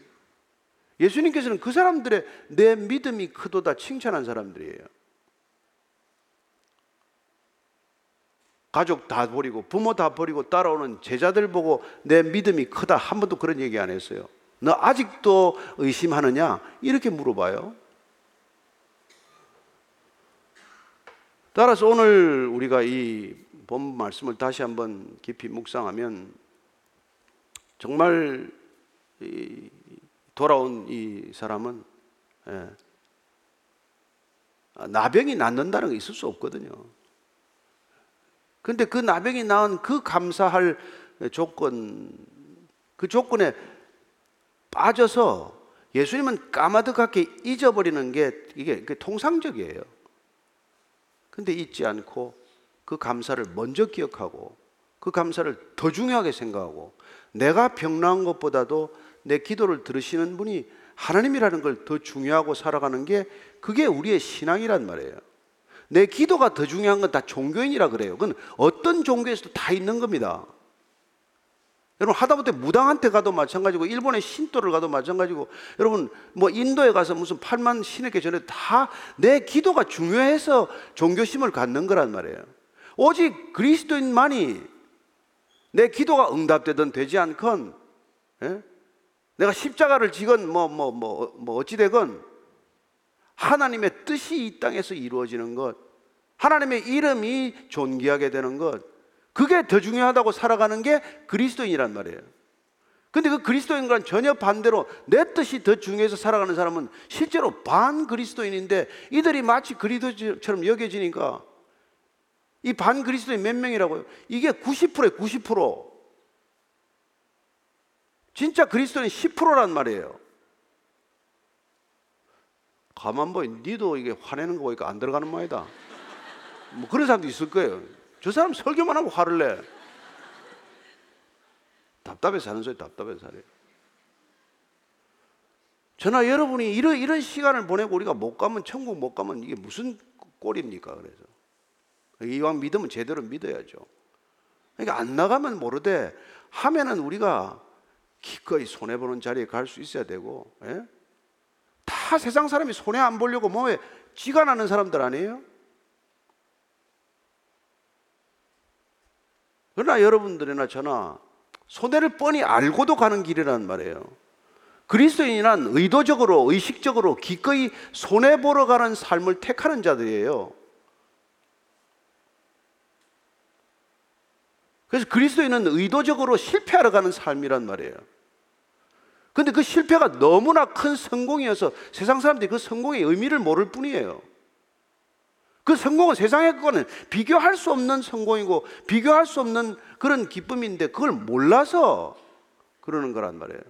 [0.99, 4.85] 예수님께서는 그 사람들의 내 믿음이 크도다 칭찬한 사람들이에요.
[8.71, 13.59] 가족 다 버리고 부모 다 버리고 따라오는 제자들 보고 내 믿음이 크다 한 번도 그런
[13.59, 14.27] 얘기 안 했어요.
[14.59, 16.59] 너 아직도 의심하느냐?
[16.81, 17.75] 이렇게 물어봐요.
[21.53, 26.33] 따라서 오늘 우리가 이 본 말씀을 다시 한번 깊이 묵상하면
[27.79, 28.51] 정말
[30.35, 31.83] 돌아온 이 사람은
[32.47, 32.69] 예,
[34.87, 36.71] 나병이 낫는다는 게 있을 수 없거든요.
[38.61, 40.77] 근데 그 나병이 낳은 그 감사할
[41.31, 42.17] 조건,
[42.95, 43.53] 그 조건에
[44.71, 45.61] 빠져서
[45.93, 49.81] 예수님은 까마득하게 잊어버리는 게 이게 통상적이에요.
[51.29, 52.33] 근데 잊지 않고
[52.85, 54.55] 그 감사를 먼저 기억하고
[54.99, 56.93] 그 감사를 더 중요하게 생각하고
[57.31, 63.25] 내가 병나은 것보다도 내 기도를 들으시는 분이 하나님이라는 걸 더 중요하고 살아가는 게
[63.59, 65.15] 그게 우리의 신앙이란 말이에요.
[65.89, 68.17] 내 기도가 더 중요한 건 다 종교인이라 그래요.
[68.17, 70.45] 그건 어떤 종교에서도 다 있는 겁니다.
[72.01, 75.47] 여러분 하다못해 무당한테 가도 마찬가지고 일본의 신도를 가도 마찬가지고
[75.79, 82.11] 여러분 뭐 인도에 가서 무슨 8만 신에게 전에 다 내 기도가 중요해서 종교심을 갖는 거란
[82.11, 82.43] 말이에요.
[82.97, 84.61] 오직 그리스도인만이
[85.71, 87.73] 내 기도가 응답되든 되지 않건
[88.43, 88.61] 예?
[89.37, 92.23] 내가 십자가를 지건 뭐 뭐 뭐 뭐 어찌 되건
[93.35, 95.75] 하나님의 뜻이 이 땅에서 이루어지는 것,
[96.37, 98.81] 하나님의 이름이 존귀하게 되는 것,
[99.33, 102.19] 그게 더 중요하다고 살아가는 게 그리스도인이란 말이에요.
[103.11, 109.41] 근데 그 그리스도인과는 전혀 반대로 내 뜻이 더 중요해서 살아가는 사람은 실제로 반 그리스도인인데 이들이
[109.41, 111.43] 마치 그리스도처럼 여겨지니까
[112.63, 114.05] 이 반 그리스도인 몇 명이라고요?
[114.29, 115.92] 이게 90%에 90%.
[118.33, 120.19] 진짜 그리스도인 10%란 말이에요.
[122.95, 125.65] 가만 보니 니도 이게 화내는 거 보니까 안 들어가는 모양이다.
[126.75, 127.81] 뭐 그런 사람도 있을 거예요.
[128.21, 129.61] 저 사람 설교만 하고 화를 내.
[132.03, 133.41] 답답해서 하는 소리 답답해서 하래.
[135.97, 139.97] 저나 여러분이 이런, 이런 시간을 보내고 우리가 못 가면 천국 못 가면 이게 무슨
[140.39, 140.95] 꼴입니까?
[140.95, 141.23] 그래서
[142.21, 143.77] 이왕 믿으면 제대로 믿어야죠.
[144.75, 146.13] 그러니까 안 나가면 모르되
[146.49, 147.61] 하면은 우리가
[148.23, 150.81] 기꺼이 손해 보는 자리에 갈 수 있어야 되고 예?
[151.85, 153.77] 다 세상 사람이 손해 안 보려고 몸에
[154.15, 155.41] 쥐가 나는 사람들 아니에요?
[159.75, 161.17] 그러나 여러분들이나 저나
[161.67, 164.03] 손해를 뻔히 알고도 가는 길이란 말이에요.
[164.87, 170.51] 그리스도인이란 의도적으로 의식적으로 기꺼이 손해 보러 가는 삶을 택하는 자들이에요.
[174.93, 177.95] 그래서 그리스도인은 의도적으로 실패하러 가는 삶이란 말이에요.
[179.33, 184.21] 근데 그 실패가 너무나 큰 성공이어서 세상 사람들이 그 성공의 의미를 모를 뿐이에요.
[185.63, 192.15] 그 성공은 세상의 거는 비교할 수 없는 성공이고 비교할 수 없는 그런 기쁨인데 그걸 몰라서
[192.79, 193.61] 그러는 거란 말이에요.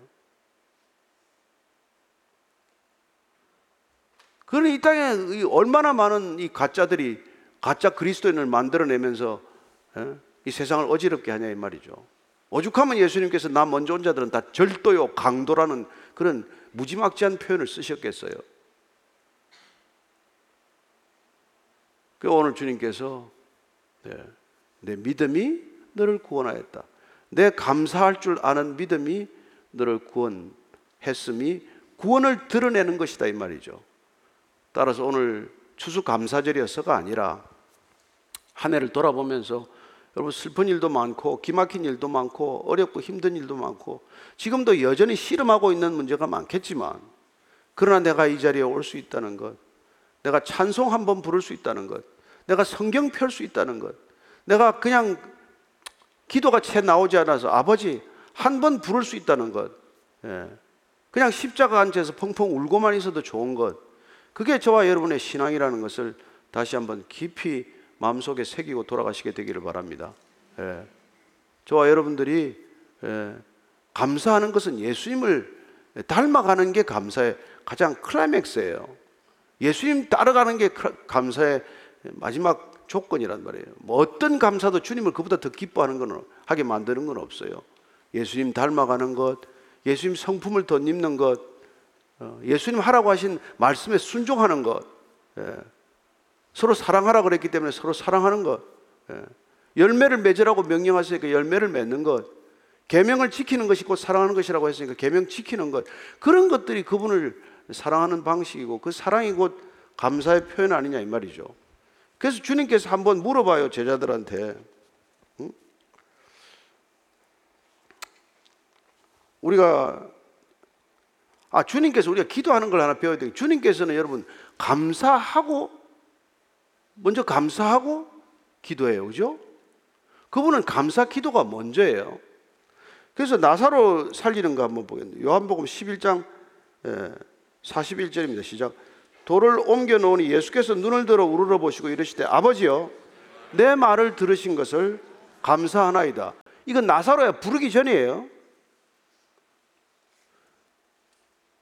[4.45, 7.23] 그런 이 땅에 얼마나 많은 이 가짜들이
[7.61, 9.39] 가짜 그리스도인을 만들어내면서
[9.95, 10.17] 예?
[10.45, 12.05] 이 세상을 어지럽게 하냐 이 말이죠.
[12.49, 18.31] 오죽하면 예수님께서 나 먼저 온 자들은 다 절도요 강도라는 그런 무지막지한 표현을 쓰셨겠어요.
[22.19, 23.29] 그 오늘 주님께서
[24.03, 24.11] 네,
[24.81, 25.61] 내 믿음이
[25.93, 26.83] 너를 구원하였다.
[27.29, 29.27] 내 감사할 줄 아는 믿음이
[29.71, 33.81] 너를 구원했음이 구원을 드러내는 것이다 이 말이죠.
[34.71, 37.43] 따라서 오늘 추수 감사절이어서가 아니라
[38.53, 39.67] 한 해를 돌아보면서
[40.15, 44.01] 여러분 슬픈 일도 많고 기막힌 일도 많고 어렵고 힘든 일도 많고
[44.37, 47.01] 지금도 여전히 씨름하고 있는 문제가 많겠지만
[47.75, 49.55] 그러나 내가 이 자리에 올 수 있다는 것
[50.21, 52.03] 내가 찬송 한 번 부를 수 있다는 것
[52.45, 53.95] 내가 성경 펼 수 있다는 것
[54.45, 55.17] 내가 그냥
[56.27, 58.01] 기도가 채 나오지 않아서 아버지
[58.33, 59.71] 한 번 부를 수 있다는 것
[60.25, 60.49] 예.
[61.11, 63.77] 그냥 십자가 앉아서 펑펑 울고만 있어도 좋은 것
[64.33, 66.15] 그게 저와 여러분의 신앙이라는 것을
[66.51, 67.65] 다시 한번 깊이
[68.03, 70.13] 마음속에 새기고 돌아가시게 되기를 바랍니다.
[70.59, 70.85] 예.
[71.63, 72.61] 저와 여러분들이
[73.05, 73.35] 예.
[73.93, 75.63] 감사하는 것은 예수님을
[76.07, 78.85] 닮아가는 게 감사의 가장 클라이맥스예요.
[79.61, 80.67] 예수님 따라가는 게
[81.07, 81.63] 감사의
[82.01, 83.65] 마지막 조건이란 말이에요.
[83.77, 87.61] 뭐 어떤 감사도 주님을 그보다 더 기뻐하는 건 하게 만드는 건 없어요.
[88.13, 89.39] 예수님 닮아가는 것,
[89.85, 91.39] 예수님 성품을 덧입는 것,
[92.19, 94.81] 어, 예수님 하라고 하신 말씀에 순종하는 것,
[95.37, 95.55] 예.
[96.53, 98.61] 서로 사랑하라 그랬기 때문에 서로 사랑하는 것.
[99.11, 99.23] 예.
[99.75, 102.25] 열매를 맺으라고 명령하시니까 열매를 맺는 것.
[102.87, 105.85] 계명을 지키는 것이 곧 사랑하는 것이라고 했으니까 계명 지키는 것.
[106.19, 109.59] 그런 것들이 그분을 사랑하는 방식이고 그 사랑이 곧
[109.97, 111.55] 감사의 표현 아니냐 이 말이죠.
[112.17, 114.55] 그래서 주님께서 한번 물어봐요 제자들한테.
[115.39, 115.51] 응?
[119.41, 120.07] 우리가
[121.49, 123.33] 아 주님께서 우리가 기도하는 걸 하나 배워야 돼요.
[123.33, 124.25] 주님께서는 여러분
[124.57, 125.82] 감사하고
[126.95, 128.07] 먼저 감사하고
[128.61, 129.07] 기도해요.
[129.07, 129.39] 그죠?
[130.29, 132.19] 그분은 감사 기도가 먼저예요.
[133.13, 136.23] 그래서 나사로 살리는 거 한번 보겠는데 요한복음 11장
[137.63, 138.37] 41절입니다.
[138.37, 138.73] 예, 시작.
[139.25, 142.89] 돌을 옮겨 놓으니 예수께서 눈을 들어 우러러 보시고 이르시되 아버지여
[143.51, 145.01] 내 말을 들으신 것을
[145.41, 146.33] 감사하나이다.
[146.65, 148.27] 이건 나사로야 부르기 전이에요.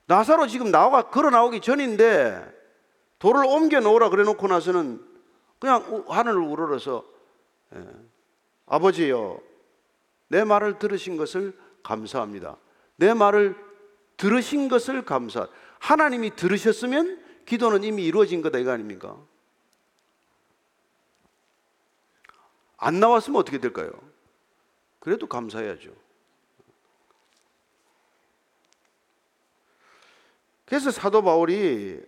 [0.06, 2.62] 나사로 지금 나와 걸어 나오기 전인데
[3.20, 5.11] 돌을 옮겨 놓으라 그래 놓고 나서는
[5.62, 7.06] 그냥 하늘을 우러러서
[7.76, 7.88] 예,
[8.66, 9.40] 아버지요
[10.28, 12.58] 내 말을 들으신 것을 감사합니다.
[12.96, 13.56] 내 말을
[14.18, 15.48] 들으신 것을 감사.
[15.80, 19.18] 하나님이 들으셨으면 기도는 이미 이루어진 거다 이거 아닙니까?
[22.78, 23.92] 안 나왔으면 어떻게 될까요?
[25.00, 25.94] 그래도 감사해야죠.
[30.66, 32.02] 그래서 사도 바울이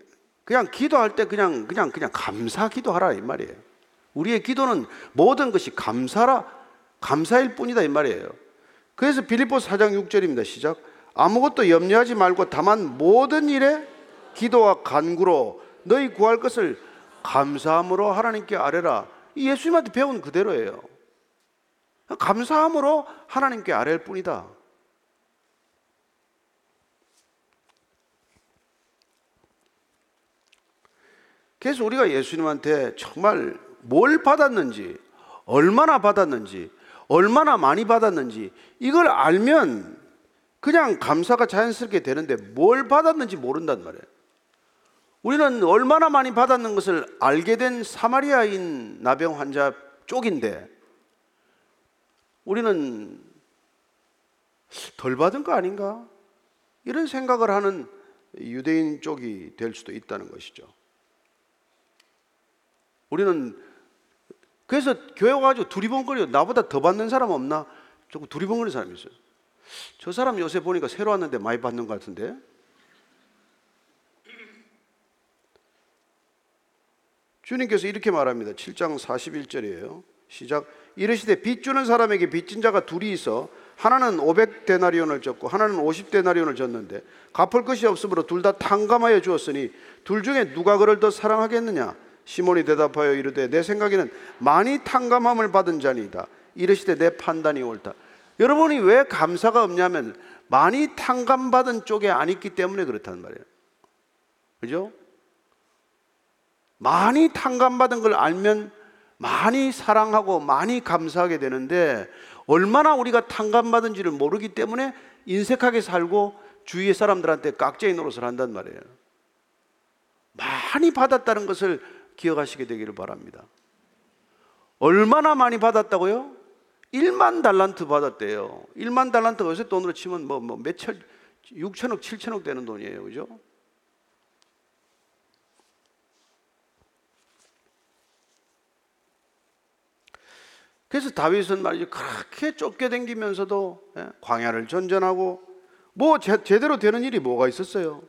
[0.46, 3.54] 그냥 기도할 때 그냥 그냥 그냥 감사 기도하라 이 말이에요.
[4.14, 6.46] 우리의 기도는 모든 것이 감사라
[7.00, 8.30] 감사일 뿐이다 이 말이에요.
[8.96, 10.46] 그래서 빌립보 4장 6절입니다.
[10.46, 10.78] 시작.
[11.16, 13.88] 아무것도 염려하지 말고 다만 모든 일에
[14.34, 16.80] 기도와 간구로 너희 구할 것을
[17.24, 19.08] 감사함으로 하나님께 아뢰라.
[19.36, 20.82] 이 예수님한테 배운 그대로예요.
[22.20, 24.46] 감사함으로 하나님께 아뢰일 뿐이다.
[31.64, 34.98] 그래서 우리가 예수님한테 정말 뭘 받았는지,
[35.46, 36.70] 얼마나 받았는지,
[37.08, 39.98] 얼마나 많이 받았는지 이걸 알면
[40.60, 44.04] 그냥 감사가 자연스럽게 되는데 뭘 받았는지 모른단 말이에요.
[45.22, 49.74] 우리는 얼마나 많이 받았는 것을 알게 된 사마리아인 나병 환자
[50.06, 50.68] 쪽인데
[52.44, 53.24] 우리는
[54.98, 56.06] 덜 받은 거 아닌가?
[56.84, 57.88] 이런 생각을 하는
[58.38, 60.68] 유대인 쪽이 될 수도 있다는 것이죠.
[63.14, 63.56] 우리는
[64.66, 67.66] 그래서 교회 와가지고 두리번거려 나보다 더 받는 사람 없나?
[68.10, 69.14] 조금 두리번거리는 사람이 있어요.
[70.00, 72.36] 저 사람 요새 보니까 새로 왔는데 많이 받는 것 같은데.
[77.44, 78.54] 주님께서 이렇게 말합니다.
[78.54, 80.02] 7장 41절이에요.
[80.28, 80.66] 시작.
[80.96, 87.64] 이르시되 빚 주는 사람에게 빚진 자가 둘이 있어 하나는 500데나리온을 졌고 하나는 50데나리온을 졌는데 갚을
[87.66, 89.72] 것이 없으므로 둘 다 탕감하여 주었으니
[90.04, 91.96] 둘 중에 누가 그를 더 사랑하겠느냐?
[92.26, 96.28] 시몬이 대답하여 이르되 내 생각에는 많이 탕감함을 받은 자니이다.
[96.56, 97.94] 이르시되 내 판단이 옳다.
[98.40, 100.16] 여러분이 왜 감사가 없냐면
[100.48, 103.44] 많이 탕감받은 쪽에 안 있기 때문에 그렇단 말이에요.
[104.60, 104.92] 그죠?
[106.78, 108.72] 많이 탕감받은 걸 알면
[109.18, 112.10] 많이 사랑하고 많이 감사하게 되는데
[112.46, 114.94] 얼마나 우리가 탕감받은지를 모르기 때문에
[115.26, 118.80] 인색하게 살고 주위의 사람들한테 깍쟁이 노릇을 한단 말이에요.
[120.34, 121.82] 많이 받았다는 것을
[122.16, 123.46] 기억하시게 되기를 바랍니다.
[124.80, 126.36] 얼마나 많이 받았다고요?
[126.94, 128.66] 1만 달란트 받았대요.
[128.78, 131.02] 1만 달란트가 요새 돈으로 치면 뭐, 뭐 몇천,
[131.52, 133.04] 6천억, 7천억 되는 돈이에요.
[133.04, 133.28] 그죠?
[140.94, 141.90] 그래서 다윗은 말이죠.
[141.90, 145.42] 그렇게 쫓겨 댕기면서도 예, 광야를 전전하고
[145.94, 148.04] 뭐 제, 제대로 되는 일이 뭐가 있었어요?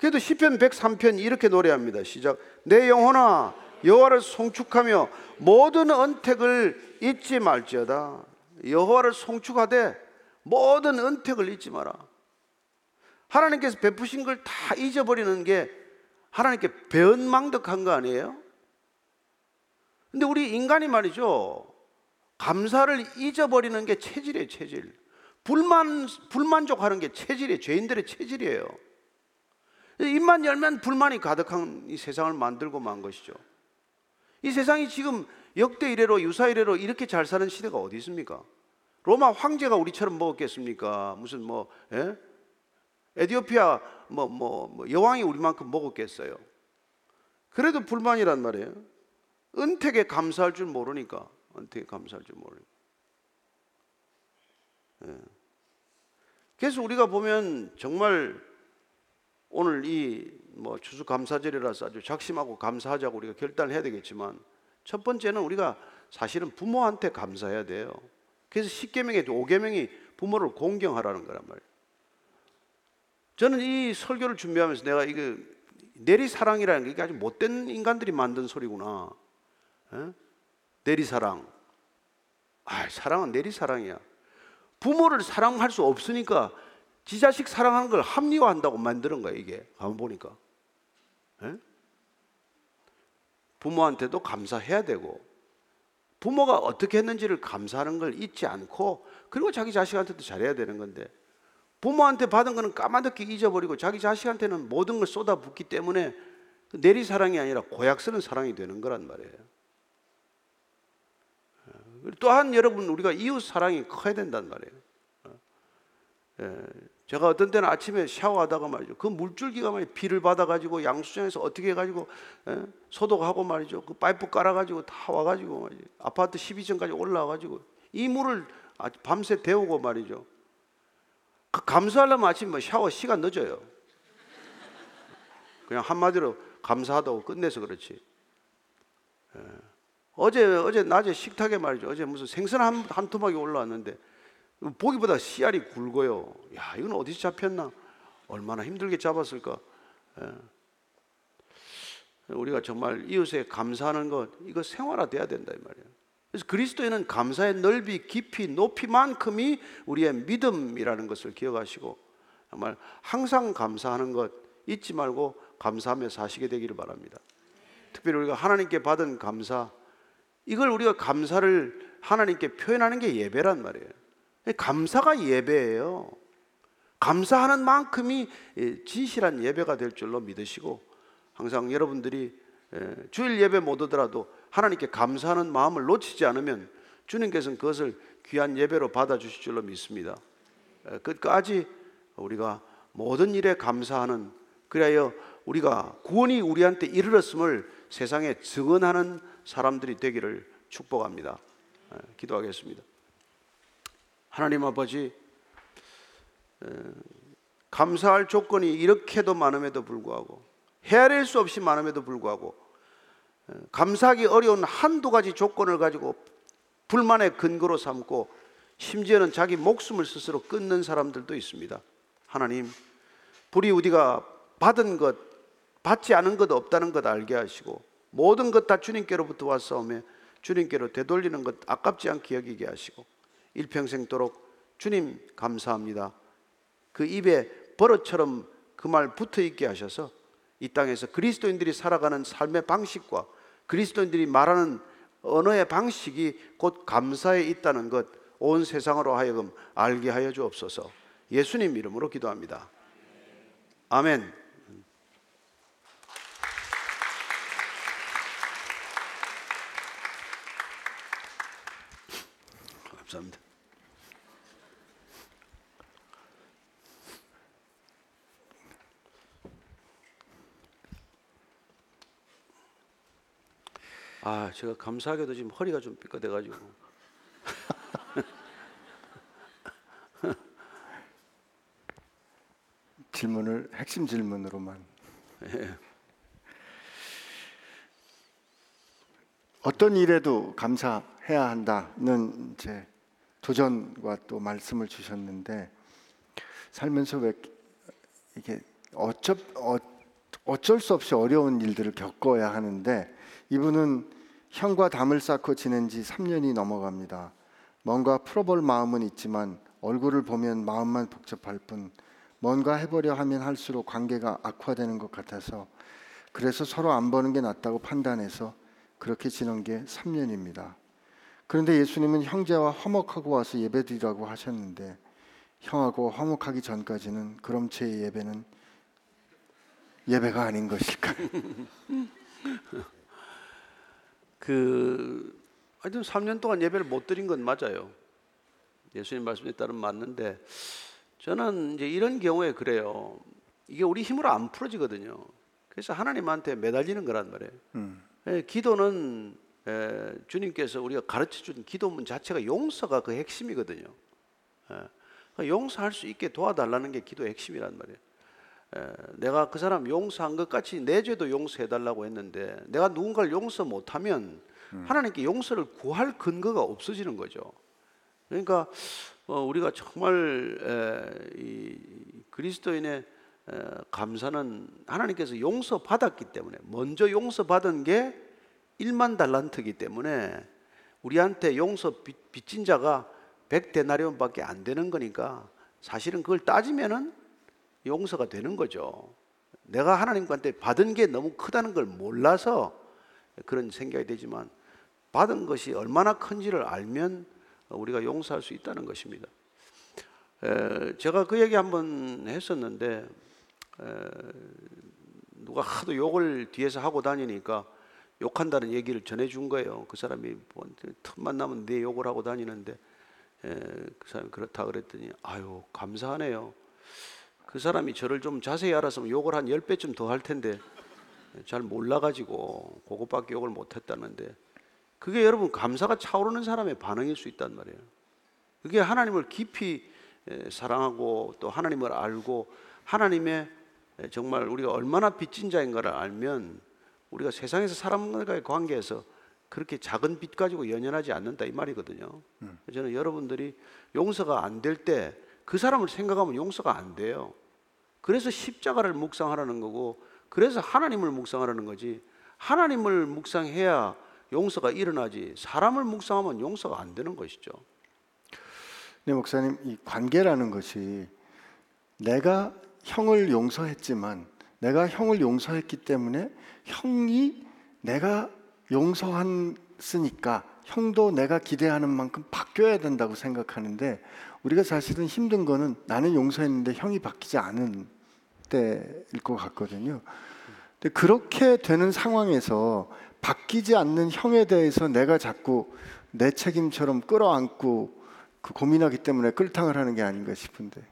[0.00, 2.02] 그래도 시편 103편 이렇게 노래합니다.
[2.04, 2.38] 시작.
[2.64, 8.24] 내 영혼아 여호와를 송축하며 모든 언택을 잊지 말지어다.
[8.66, 9.94] 여호와를 송축하되
[10.42, 11.92] 모든 언택을 잊지 마라.
[13.28, 15.70] 하나님께서 베푸신 걸 다 잊어버리는 게
[16.30, 18.36] 하나님께 배은망덕한 거 아니에요?
[20.10, 21.66] 근데 우리 인간이 말이죠.
[22.38, 24.98] 감사를 잊어버리는 게 체질이에요, 체질.
[25.44, 27.60] 불만, 불만족하는 게 체질이에요.
[27.60, 28.66] 죄인들의 체질이에요.
[30.06, 33.34] 입만 열면 불만이 가득한 이 세상을 만들고 만 것이죠.
[34.42, 38.42] 이 세상이 지금 역대 이래로 유사 이래로 이렇게 잘 사는 시대가 어디 있습니까?
[39.02, 41.16] 로마 황제가 우리처럼 먹었겠습니까?
[41.18, 42.16] 무슨 뭐 예?
[43.16, 46.36] 에디오피아 뭐, 뭐, 뭐 여왕이 우리만큼 먹었겠어요.
[47.50, 48.72] 그래도 불만이란 말이에요.
[49.58, 52.70] 은택에 감사할 줄 모르니까 은택에 감사할 줄 모르니까.
[55.06, 55.16] 예.
[56.56, 58.40] 그래서 우리가 보면 정말
[59.50, 64.38] 오늘 이 뭐 추수감사절이라서 아주 작심하고 감사하자고 우리가 결단을 해야 되겠지만
[64.84, 65.76] 첫 번째는 우리가
[66.10, 67.92] 사실은 부모한테 감사해야 돼요.
[68.48, 71.70] 그래서 10계명에 5계명이 부모를 공경하라는 거란 말이에요.
[73.36, 75.36] 저는 이 설교를 준비하면서 내가 이거
[75.94, 79.08] 내리사랑이라는 게 아주 못된 인간들이 만든 소리구나.
[79.94, 80.12] 에?
[80.84, 81.46] 내리사랑.
[82.64, 83.98] 아, 사랑은 내리사랑이야.
[84.80, 86.52] 부모를 사랑할 수 없으니까
[87.04, 89.68] 지 자식 사랑하는 걸 합리화한다고 만드는 거야, 이게.
[89.78, 90.36] 가만 보니까.
[91.42, 91.54] 에?
[93.58, 95.20] 부모한테도 감사해야 되고,
[96.20, 101.06] 부모가 어떻게 했는지를 감사하는 걸 잊지 않고, 그리고 자기 자식한테도 잘해야 되는 건데,
[101.80, 106.14] 부모한테 받은 거는 까마득히 잊어버리고, 자기 자식한테는 모든 걸 쏟아붓기 때문에
[106.72, 109.50] 내리 사랑이 아니라 고약 쓰는 사랑이 되는 거란 말이에요.
[112.18, 114.80] 또한 여러분 우리가 이웃 사랑이 커야 된단 말이에요.
[116.40, 116.56] 예,
[117.06, 118.96] 제가 어떤 때는 아침에 샤워하다가 말이죠.
[118.96, 122.08] 그 물줄기가 말이 비를 받아가지고 양수장에서 어떻게 해가지고
[122.48, 123.82] 예, 소독하고 말이죠.
[123.82, 125.82] 그 파이프 깔아가지고 다 와가지고 말이죠.
[125.98, 127.60] 아파트 12층까지 올라와가지고
[127.92, 128.46] 이 물을
[129.02, 130.24] 밤새 데우고 말이죠.
[131.50, 133.60] 그 감사하려면 아침 뭐 샤워 시간 늦어요.
[135.66, 138.00] 그냥 한마디로 감사하다고 끝내서 그렇지.
[139.36, 139.40] 예.
[140.14, 141.88] 어제 어제 낮에 식탁에 말이죠.
[141.88, 143.96] 어제 무슨 생선 한, 한 토막이 올라왔는데
[144.78, 146.34] 보기보다 씨알이 굵어요.
[146.56, 147.70] 야 이건 어디서 잡혔나?
[148.28, 149.58] 얼마나 힘들게 잡았을까?
[150.20, 150.32] 예.
[152.34, 155.86] 우리가 정말 이웃에 감사하는 것 이거 생활화돼야 된다 이 말이에요.
[156.30, 161.98] 그래서 그리스도에는 감사의 넓이, 깊이, 높이만큼이 우리의 믿음이라는 것을 기억하시고
[162.50, 164.30] 정말 항상 감사하는 것
[164.66, 167.18] 잊지 말고 감사하며 사시게 되기를 바랍니다.
[167.92, 169.70] 특별히 우리가 하나님께 받은 감사
[170.46, 173.88] 이걸 우리가 감사를 하나님께 표현하는 게 예배란 말이에요.
[174.56, 176.10] 감사가 예배예요.
[176.98, 178.28] 감사하는 만큼이
[178.86, 180.80] 진실한 예배가 될 줄로 믿으시고
[181.32, 182.38] 항상 여러분들이
[183.10, 186.68] 주일 예배 못 오더라도 하나님께 감사하는 마음을 놓치지 않으면
[187.06, 190.16] 주님께서는 그것을 귀한 예배로 받아주실 줄로 믿습니다.
[191.02, 191.66] 끝까지
[192.16, 192.60] 우리가
[192.92, 194.30] 모든 일에 감사하는
[194.68, 195.10] 그래야
[195.46, 201.38] 우리가 구원이 우리한테 이르렀음을 세상에 증언하는 사람들이 되기를 축복합니다.
[202.16, 202.82] 기도하겠습니다.
[204.30, 205.12] 하나님 아버지,
[207.70, 210.42] 감사할 조건이 이렇게도 많음에도 불구하고
[210.84, 212.54] 헤아릴 수 없이 많음에도 불구하고
[213.72, 216.14] 감사하기 어려운 한두 가지 조건을 가지고
[216.88, 218.30] 불만의 근거로 삼고
[218.78, 221.80] 심지어는 자기 목숨을 스스로 끊는 사람들도 있습니다.
[222.26, 222.70] 하나님,
[223.50, 224.24] 불이 우리가
[224.58, 225.16] 받은 것,
[225.82, 230.02] 받지 않은 것 없다는 것 알게 하시고 모든 것 다 주님께로부터 왔사오며
[230.42, 233.04] 주님께로 되돌리는 것 아깝지 않게 여기게 하시고
[233.54, 236.12] 일평생도록 주님 감사합니다.
[236.92, 240.10] 그 입에 버릇처럼 그 말 붙어 있게 하셔서
[240.58, 243.26] 이 땅에서 그리스도인들이 살아가는 삶의 방식과
[243.66, 244.80] 그리스도인들이 말하는
[245.22, 250.90] 언어의 방식이 곧 감사에 있다는 것 온 세상으로 하여금 알게 하여 주옵소서.
[251.30, 252.68] 예수님 이름으로 기도합니다.
[253.90, 254.32] 아멘.
[263.10, 263.38] 감사합니다.
[274.22, 276.54] 아, 제가 감사하게도 지금 허리가 좀 삐끗해가지고.
[283.12, 284.86] 질문을 핵심 질문으로만.
[289.62, 292.86] 어떤 일에도 감사해야 한다는 제
[293.40, 295.70] 도전과 또 말씀을 주셨는데
[296.72, 297.32] 살면서 왜
[298.36, 298.60] 이게
[298.94, 299.76] 어쩔 어,
[300.44, 303.14] 어쩔 수 없이 어려운 일들을 겪어야 하는데
[303.50, 304.08] 이분은
[304.50, 307.32] 형과 담을 쌓고 지낸 지 3년이 넘어갑니다.
[307.82, 311.90] 뭔가 풀어볼 마음은 있지만 얼굴을 보면 마음만 복잡할 뿐
[312.38, 315.66] 뭔가 해보려 하면 할수록 관계가 악화되는 것 같아서
[316.32, 318.54] 그래서 서로 안 보는 게 낫다고 판단해서
[318.98, 320.74] 그렇게 지낸 게 3년입니다.
[321.50, 324.96] 그런데 예수님은 형제와 화목하고 와서 예배드리라고 하셨는데
[325.58, 328.44] 형하고 화목하기 전까지는 그럼 제 예배는
[330.06, 331.16] 예배가 아닌 것일까요?
[334.38, 335.42] 그
[335.80, 337.90] 하여튼 3년 동안 예배를 못 드린 건 맞아요.
[338.94, 340.38] 예수님 말씀에 따른 맞는데
[341.18, 343.18] 저는 이제 이런 경우에 그래요.
[343.66, 345.18] 이게 우리 힘으로 안 풀어지거든요.
[345.68, 347.52] 그래서 하나님한테 매달리는 거란 말이에요.
[347.74, 348.04] 음.
[348.28, 353.84] 예, 기도는 에, 주님께서 우리가 가르쳐 준 기도문 자체가 용서가 그 핵심이거든요.
[354.70, 354.76] 예,
[355.36, 357.98] 그 용서할 수 있게 도와달라는 게 기도의 핵심이란 말이에요.
[358.76, 363.64] 에, 내가 그 사람 용서한 것 같이 내 죄도 용서해 달라고 했는데 내가 누군가를 용서
[363.64, 364.40] 못하면
[364.86, 367.52] 하나님께 용서를 구할 근거가 없어지는 거죠.
[368.28, 368.68] 그러니까
[369.26, 371.76] 어, 우리가 정말 에, 이
[372.30, 373.04] 그리스도인의
[373.48, 373.54] 에,
[373.90, 378.29] 감사는 하나님께서 용서 받았기 때문에 먼저 용서 받은 게
[378.80, 380.46] 1만 달란트이기 때문에
[381.02, 383.08] 우리한테 용서 빚- 빚진 자가
[383.48, 385.48] 100데나리온밖에 안 되는 거니까
[385.80, 387.12] 사실은 그걸 따지면은
[387.86, 389.14] 용서가 되는 거죠.
[389.62, 392.78] 내가 하나님한테 받은 게 너무 크다는 걸 몰라서
[393.46, 394.50] 그런 생각이 되지만
[395.12, 397.26] 받은 것이 얼마나 큰지를 알면
[397.70, 399.26] 우리가 용서할 수 있다는 것입니다.
[400.42, 403.06] 에, 제가 그 얘기 한번 했었는데
[403.80, 403.84] 에,
[405.32, 407.64] 누가 하도 욕을 뒤에서 하고 다니니까
[408.22, 409.86] 욕한다는 얘기를 전해준 거예요.
[409.88, 410.66] 그 사람이 뭐
[411.02, 412.72] 틈만 나면 내 욕을 하고 다니는데
[413.44, 413.54] 에,
[413.98, 416.52] 그 사람이 그렇다 그랬더니 아유 감사하네요.
[417.46, 420.58] 그 사람이 저를 좀 자세히 알았으면 욕을 한 10배쯤 더 할 텐데
[421.46, 424.34] 잘 몰라가지고 그것밖에 욕을 못했다는데
[424.98, 427.78] 그게 여러분 감사가 차오르는 사람의 반응일 수 있단 말이에요.
[428.62, 429.90] 그게 하나님을 깊이
[430.28, 432.52] 에, 사랑하고 또 하나님을 알고
[432.84, 433.48] 하나님의
[434.00, 436.60] 에, 정말 우리가 얼마나 빚진 자인가를 알면
[437.10, 439.04] 우리가 세상에서 사람과의 관계에서
[439.48, 442.22] 그렇게 작은 빚 가지고 연연하지 않는다 이 말이거든요.
[442.72, 443.56] 저는 여러분들이
[443.94, 445.12] 용서가 안 될 때
[445.44, 447.34] 그 사람을 생각하면 용서가 안 돼요.
[448.00, 452.00] 그래서 십자가를 묵상하라는 거고 그래서 하나님을 묵상하라는 거지.
[452.36, 453.96] 하나님을 묵상해야
[454.32, 455.34] 용서가 일어나지.
[455.36, 457.50] 사람을 묵상하면 용서가 안 되는 것이죠.
[459.04, 461.08] 네 목사님 이 관계라는 것이
[461.98, 462.54] 내가
[462.84, 464.28] 형을 용서했지만
[464.60, 466.30] 내가 형을 용서했기 때문에
[466.64, 467.44] 형이
[467.80, 468.30] 내가
[468.70, 474.00] 용서했으니까 형도 내가 기대하는 만큼 바뀌어야 된다고 생각하는데
[474.42, 477.88] 우리가 사실은 힘든 거는 나는 용서했는데 형이 바뀌지 않은
[478.48, 480.00] 때일 것 같거든요.
[480.78, 482.90] 근데 그렇게 되는 상황에서
[483.20, 485.72] 바뀌지 않는 형에 대해서 내가 자꾸
[486.10, 488.00] 내 책임처럼 끌어안고
[488.40, 490.82] 그 고민하기 때문에 끌탕을 하는 게 아닌가 싶은데.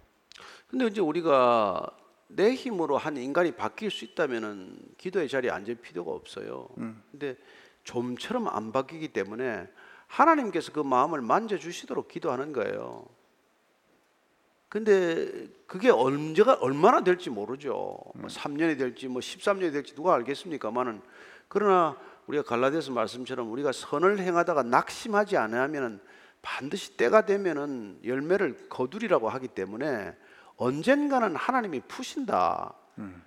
[0.69, 1.87] 근데 이제 우리가
[2.29, 6.69] 내 힘으로 한 인간이 바뀔 수 있다면은 기도의 자리에 앉을 필요가 없어요.
[7.11, 7.37] 근데
[7.85, 9.67] 좀처럼 안 바뀌기 때문에
[10.07, 13.07] 하나님께서 그 마음을 만져 주시도록 기도하는 거예요.
[14.69, 17.73] 근데 그게 언제가 얼마나 될지 모르죠.
[18.15, 21.01] 뭐 3년이 될지 뭐 13년이 될지 누가 알겠습니까만은
[21.49, 26.01] 그러나 우리가 갈라디아서 말씀처럼 우리가 선을 행하다가 낙심하지 않으면은
[26.43, 30.15] 반드시 때가 되면은 열매를 거두리라고 하기 때문에
[30.59, 32.75] 언젠가는 하나님이 푸신다.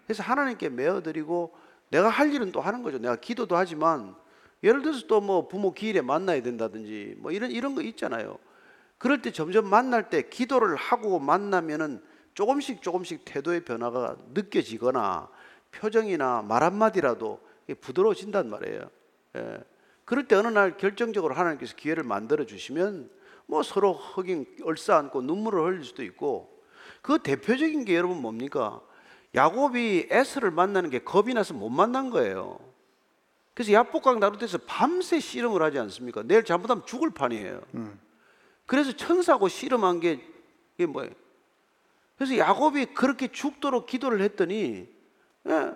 [0.06, 1.56] 그래서 하나님께 메어드리고
[1.90, 3.00] 내가 할 일은 또 하는 거죠.
[3.00, 4.16] 내가 기도도 하지만
[4.64, 8.38] 예를 들어서 또 뭐 부모 기일에 만나야 된다든지 뭐 이런 이런 거 있잖아요.
[8.98, 12.04] 그럴 때 점점 만날 때 기도를 하고 만나면은
[12.34, 15.28] 조금씩 조금씩 태도의 변화가 느껴지거나
[15.72, 17.40] 표정이나 말 한마디라도
[17.80, 18.90] 부드러워진단 말이에요.
[19.38, 19.64] 예.
[20.06, 23.10] 그럴 때 어느 날 결정적으로 하나님께서 기회를 만들어 주시면
[23.48, 26.61] 뭐 서로 흑인 얼싸안고 눈물을 흘릴 수도 있고
[27.02, 28.82] 그 대표적인 게 여러분 뭡니까?
[29.34, 32.60] 야곱이 에스를 만나는 게 겁이 나서 못 만난 거예요.
[33.54, 36.24] 그래서 야복강 나루트에서 밤새 씨름을 하지 않습니까?
[36.24, 37.62] 내일 잘못하면 죽을 판이에요.
[38.66, 40.22] 그래서 천사하고 씨름한 게
[40.76, 41.12] 이게 뭐예요?
[42.18, 44.88] 그래서 야곱이 그렇게 죽도록 기도를 했더니
[45.48, 45.74] 예,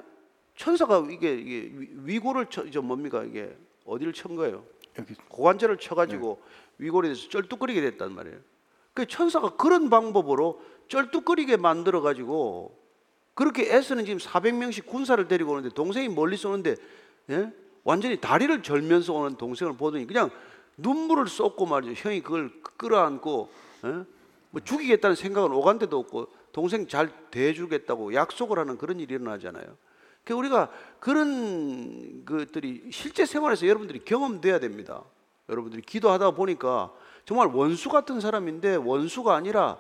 [0.56, 4.64] 천사가 이게, 이게 위- 위고를 쳐, 저 뭡니까 이게 어디를 친 거예요?
[4.98, 6.42] 여기 고관절을 쳐가지고
[6.78, 8.38] 위골이 돼서 쩔뚝거리게 됐단 말이에요.
[8.96, 12.80] 그 천사가 그런 방법으로 쩔뚝거리게 만들어 가지고
[13.36, 16.78] 그렇게 애쓰는 지금 400명씩 군사를 데리고 오는데 동생이 멀리서 오는데
[17.30, 17.52] 예?
[17.84, 20.32] 완전히 다리를 절면서 오는 동생을 보더니 그냥
[20.78, 21.94] 눈물을 쏟고 말이죠.
[21.94, 23.50] 형이 그걸 끌어안고
[23.84, 24.06] 예?
[24.52, 29.66] 뭐 죽이겠다는 생각은 오간데도 없고 동생 잘 대해주겠다고 약속을 하는 그런 일이 일어나잖아요.
[30.24, 30.72] 그 우리가
[31.02, 35.04] 그런 것들이 실제 생활에서 여러분들이 경험돼야 됩니다.
[35.50, 36.94] 여러분들이 기도하다 보니까
[37.26, 39.78] 정말 원수 같은 사람인데 원수가 아니라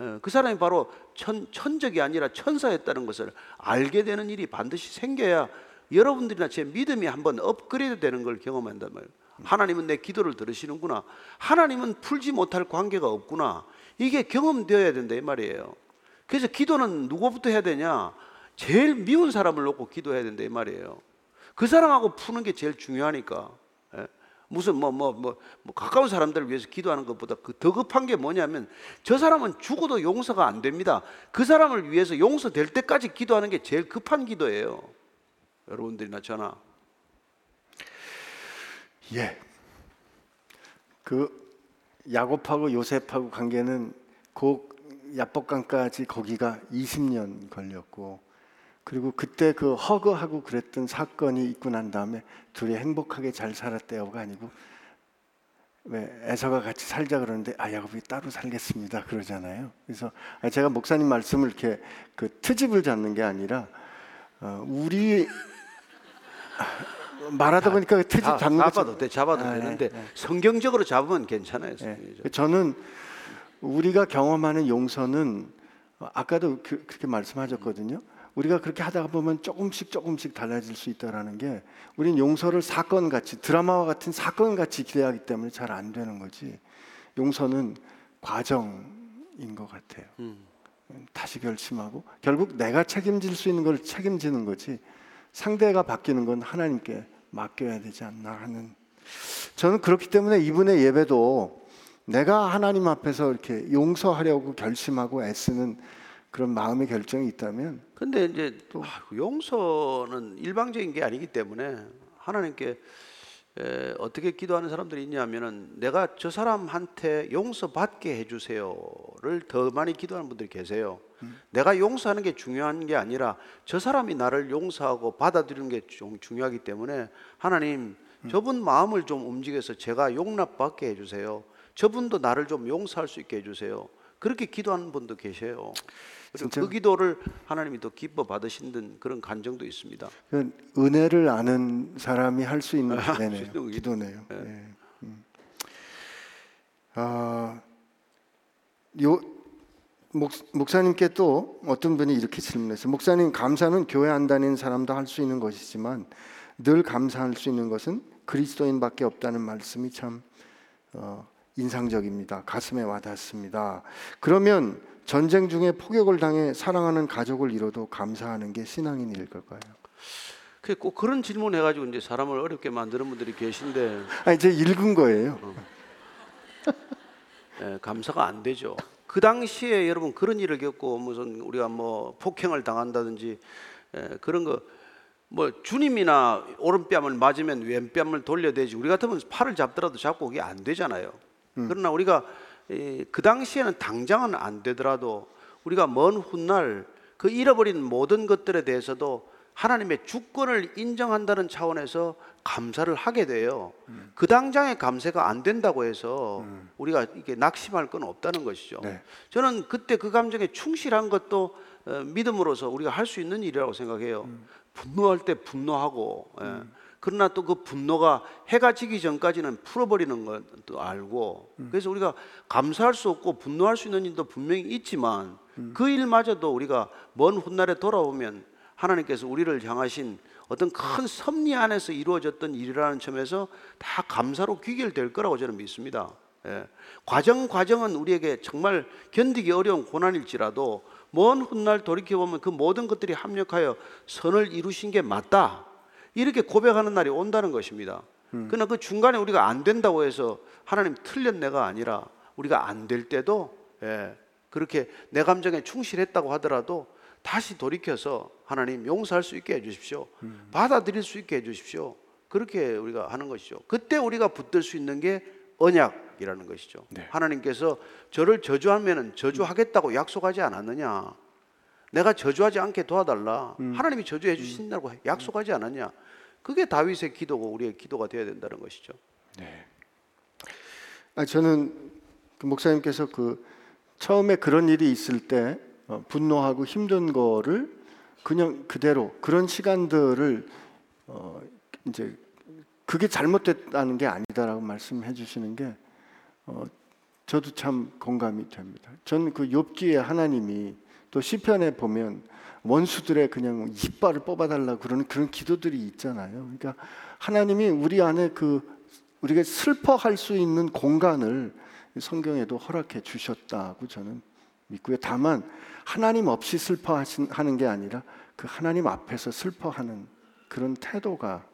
[0.00, 5.48] 예, 그 사람이 바로 천, 천적이 아니라 천사였다는 것을 알게 되는 일이 반드시 생겨야
[5.90, 9.10] 여러분들이나 제 믿음이 한번 업그레이드 되는 걸 경험한단 말이에요.
[9.44, 11.02] 하나님은 내 기도를 들으시는구나.
[11.38, 13.64] 하나님은 풀지 못할 관계가 없구나.
[13.96, 15.74] 이게 경험되어야 된다 이 말이에요.
[16.26, 18.12] 그래서 기도는 누구부터 해야 되냐?
[18.56, 21.00] 제일 미운 사람을 놓고 기도해야 된다 이 말이에요.
[21.54, 23.50] 그 사람하고 푸는 게 제일 중요하니까.
[24.50, 24.54] 예?
[24.54, 28.68] 무슨 뭐뭐뭐 뭐 가까운 사람들을 위해서 기도하는 것보다 그 더 급한 게 뭐냐면
[29.02, 31.02] 저 사람은 죽어도 용서가 안 됩니다.
[31.32, 34.82] 그 사람을 위해서 용서될 때까지 기도하는 게 제일 급한 기도예요.
[35.68, 36.56] 여러분들이나 저나
[39.14, 39.38] 예.
[41.02, 41.48] 그
[42.12, 43.92] 야곱하고 요셉하고 관계는
[44.34, 44.66] 그
[45.16, 48.20] 야복강까지 거기가 20년 걸렸고
[48.88, 52.22] 그리고 그때 그 허그하고 그랬던 사건이 있고 난 다음에
[52.54, 54.50] 둘이 행복하게 잘 살았대요가 아니고
[55.84, 59.72] 왜 에서가 같이 살자 그러는데 아 야곱이 따로 살겠습니다 그러잖아요.
[59.84, 60.10] 그래서
[60.40, 61.78] 아, 제가 목사님 말씀을 이렇게
[62.14, 63.68] 그 트집을 잡는 게 아니라
[64.40, 65.28] 어, 우리
[67.30, 71.26] 말하다 보니까 그 트집 자- 잡는 것 잡아도 돼 잡아도 아, 되는데 네, 성경적으로 잡으면
[71.26, 71.72] 괜찮아요.
[71.72, 71.76] 예.
[71.76, 72.30] 성경적으로.
[72.30, 72.74] 저는
[73.60, 75.52] 우리가 경험하는 용서는
[75.98, 78.00] 아까도 그, 렇게 말씀하셨거든요.
[78.38, 81.60] 우리가 그렇게 하다가 보면 조금씩 조금씩 달라질 수 있다라는 게
[81.96, 86.58] 우리는 용서를 사건 같이 드라마와 같은 사건 같이 기대하기 때문에 잘 안 되는 거지.
[87.18, 87.76] 용서는
[88.20, 90.06] 과정인 것 같아요.
[90.20, 90.38] 음.
[91.12, 94.78] 다시 결심하고 결국 내가 책임질 수 있는 걸 책임지는 거지
[95.32, 98.74] 상대가 바뀌는 건 하나님께 맡겨야 되지 않나 하는
[99.56, 101.68] 저는 그렇기 때문에 이분의 예배도
[102.06, 105.76] 내가 하나님 앞에서 이렇게 용서하려고 결심하고 애쓰는
[106.38, 111.76] 그런 마음의 결정이 있다면 근데 이제 아, 용서는 일방적인 게 아니기 때문에
[112.16, 112.78] 하나님께
[113.58, 121.00] 에, 어떻게 기도하는 사람들이 있냐면은 내가 저 사람한테 용서받게 해주세요를 더 많이 기도하는 분들이 계세요.
[121.50, 127.08] 내가 용서하는 게 중요한 게 아니라 저 사람이 나를 용서하고 받아들이는 게 좀 중요하기 때문에
[127.36, 127.96] 하나님
[128.30, 131.42] 저분 마음을 좀 움직여서 제가 용납받게 해주세요.
[131.74, 133.88] 저분도 나를 좀 용서할 수 있게 해주세요.
[134.20, 135.72] 그렇게 기도하는 분도 계세요.
[136.36, 136.60] 진짜?
[136.60, 140.08] 그 기도를 하나님이 더 기뻐 받으시는 그런 간정도 있습니다.
[140.30, 143.70] 그 은혜를 아는 사람이 할 수 있는 수 기도네요.
[143.70, 144.24] 기도네요.
[144.32, 144.66] 예.
[145.04, 145.24] 음.
[146.94, 147.60] 아,
[149.02, 149.20] 요
[150.12, 152.90] 목, 목사님께 또 어떤 분이 이렇게 질문했어요.
[152.90, 156.06] 목사님 감사는 교회 안 다니는 사람도 할 수 있는 것이지만
[156.58, 160.22] 늘 감사할 수 있는 것은 그리스도인밖에 없다는 말씀이 참
[160.92, 161.26] 어,
[161.56, 162.42] 인상적입니다.
[162.44, 163.82] 가슴에 와닿습니다.
[164.20, 169.58] 그러면 전쟁 중에 포격을 당해 사랑하는 가족을 잃어도 감사하는 게 신앙인 일까요?
[170.60, 175.38] 그꼭 그런 질문 해가지고 이제 사람을 어렵게 만드는 분들이 계신데 아니 제 읽은 거예요.
[177.62, 178.76] 예, 감사가 안 되죠.
[179.06, 183.38] 그 당시에 여러분 그런 일을 겪고 무슨 우리가 뭐 폭행을 당한다든지
[183.96, 184.60] 예, 그런 거
[185.30, 191.12] 뭐 주님이나 오른뺨을 맞으면 왼뺨을 돌려대지 우리 같으면 팔을 잡더라도 잡고 그게 안 되잖아요.
[191.54, 192.26] 그러나 우리가 이,
[192.68, 195.28] 그 당시에는 당장은 안 되더라도
[195.64, 202.14] 우리가 먼 훗날 그 잃어버린 모든 것들에 대해서도 하나님의 주권을 인정한다는 차원에서
[202.44, 203.72] 감사를 하게 돼요.
[204.14, 206.44] 그 당장의 감사가 안 된다고 해서
[206.76, 208.80] 우리가 이게 낙심할 건 없다는 것이죠.
[208.82, 209.02] 네.
[209.30, 211.56] 저는 그때 그 감정에 충실한 것도
[211.86, 214.28] 어, 믿음으로서 우리가 할 수 있는 일이라고 생각해요.
[214.74, 216.60] 분노할 때 분노하고, 예.
[217.00, 222.14] 그러나 또 그 분노가 해가 지기 전까지는 풀어버리는 것도 알고, 그래서 우리가
[222.48, 225.38] 감사할 수 없고 분노할 수 있는 일도 분명히 있지만
[225.74, 228.44] 그 일마저도 우리가 먼 훗날에 돌아오면
[228.74, 230.18] 하나님께서 우리를 향하신
[230.48, 236.10] 어떤 큰 섭리 안에서 이루어졌던 일이라는 점에서 다 감사로 귀결될 거라고 저는 믿습니다.
[236.46, 236.66] 예.
[237.04, 243.76] 과정 과정은 우리에게 정말 견디기 어려운 고난일지라도 먼 훗날 돌이켜 보면 그 모든 것들이 합력하여
[244.06, 245.66] 선을 이루신 게 맞다.
[246.20, 248.02] 이렇게 고백하는 날이 온다는 것입니다.
[248.30, 252.04] 그러나 그 중간에 우리가 안 된다고 해서 하나님 틀렸네가 아니라
[252.36, 254.16] 우리가 안 될 때도 예,
[254.50, 256.86] 그렇게 내 감정에 충실했다고 하더라도
[257.22, 260.06] 다시 돌이켜서 하나님 용서할 수 있게 해주십시오.
[260.50, 261.94] 받아들일 수 있게 해주십시오.
[262.28, 263.60] 그렇게 우리가 하는 것이죠.
[263.66, 265.24] 그때 우리가 붙들 수 있는 게
[265.58, 266.86] 언약이라는 것이죠.
[266.90, 267.06] 네.
[267.10, 267.78] 하나님께서
[268.10, 271.14] 저를 저주하면은 저주하겠다고 약속하지 않았느냐?
[271.92, 273.56] 내가 저주하지 않게 도와달라.
[273.74, 275.90] 하나님이 저주해 주신다고 약속하지 않았냐?
[276.42, 278.92] 그게 다윗의 기도고 우리의 기도가 되어야 된다는 것이죠.
[281.14, 281.90] 아, 저는
[282.38, 283.44] 그 목사님께서 그
[283.98, 285.58] 처음에 그런 일이 있을 때
[285.88, 287.76] 어, 분노하고 힘든 거를
[288.22, 290.46] 그냥 그대로 그런 시간들을
[291.08, 291.40] 어,
[291.86, 292.16] 이제
[292.86, 295.74] 그게 잘못됐다는 게 아니다라고 말씀해 주시는 게
[296.46, 296.64] 어,
[297.26, 298.90] 저도 참 공감이 됩니다.
[299.04, 300.74] 저는 그 욥기에 하나님이
[301.10, 302.22] 또 시편에 보면
[302.62, 306.50] 원수들의 그냥 이빨을 뽑아달라 그러는 그런 기도들이 있잖아요.
[306.58, 306.74] 그러니까
[307.18, 308.78] 하나님이 우리 안에 그
[309.20, 311.54] 우리가 슬퍼할 수 있는 공간을
[312.00, 314.22] 성경에도 허락해 주셨다고 저는
[314.68, 314.98] 믿고요.
[314.98, 315.48] 다만
[315.84, 318.02] 하나님 없이 슬퍼하는 게 아니라
[318.36, 320.06] 그 하나님 앞에서 슬퍼하는
[320.48, 321.44] 그런 태도가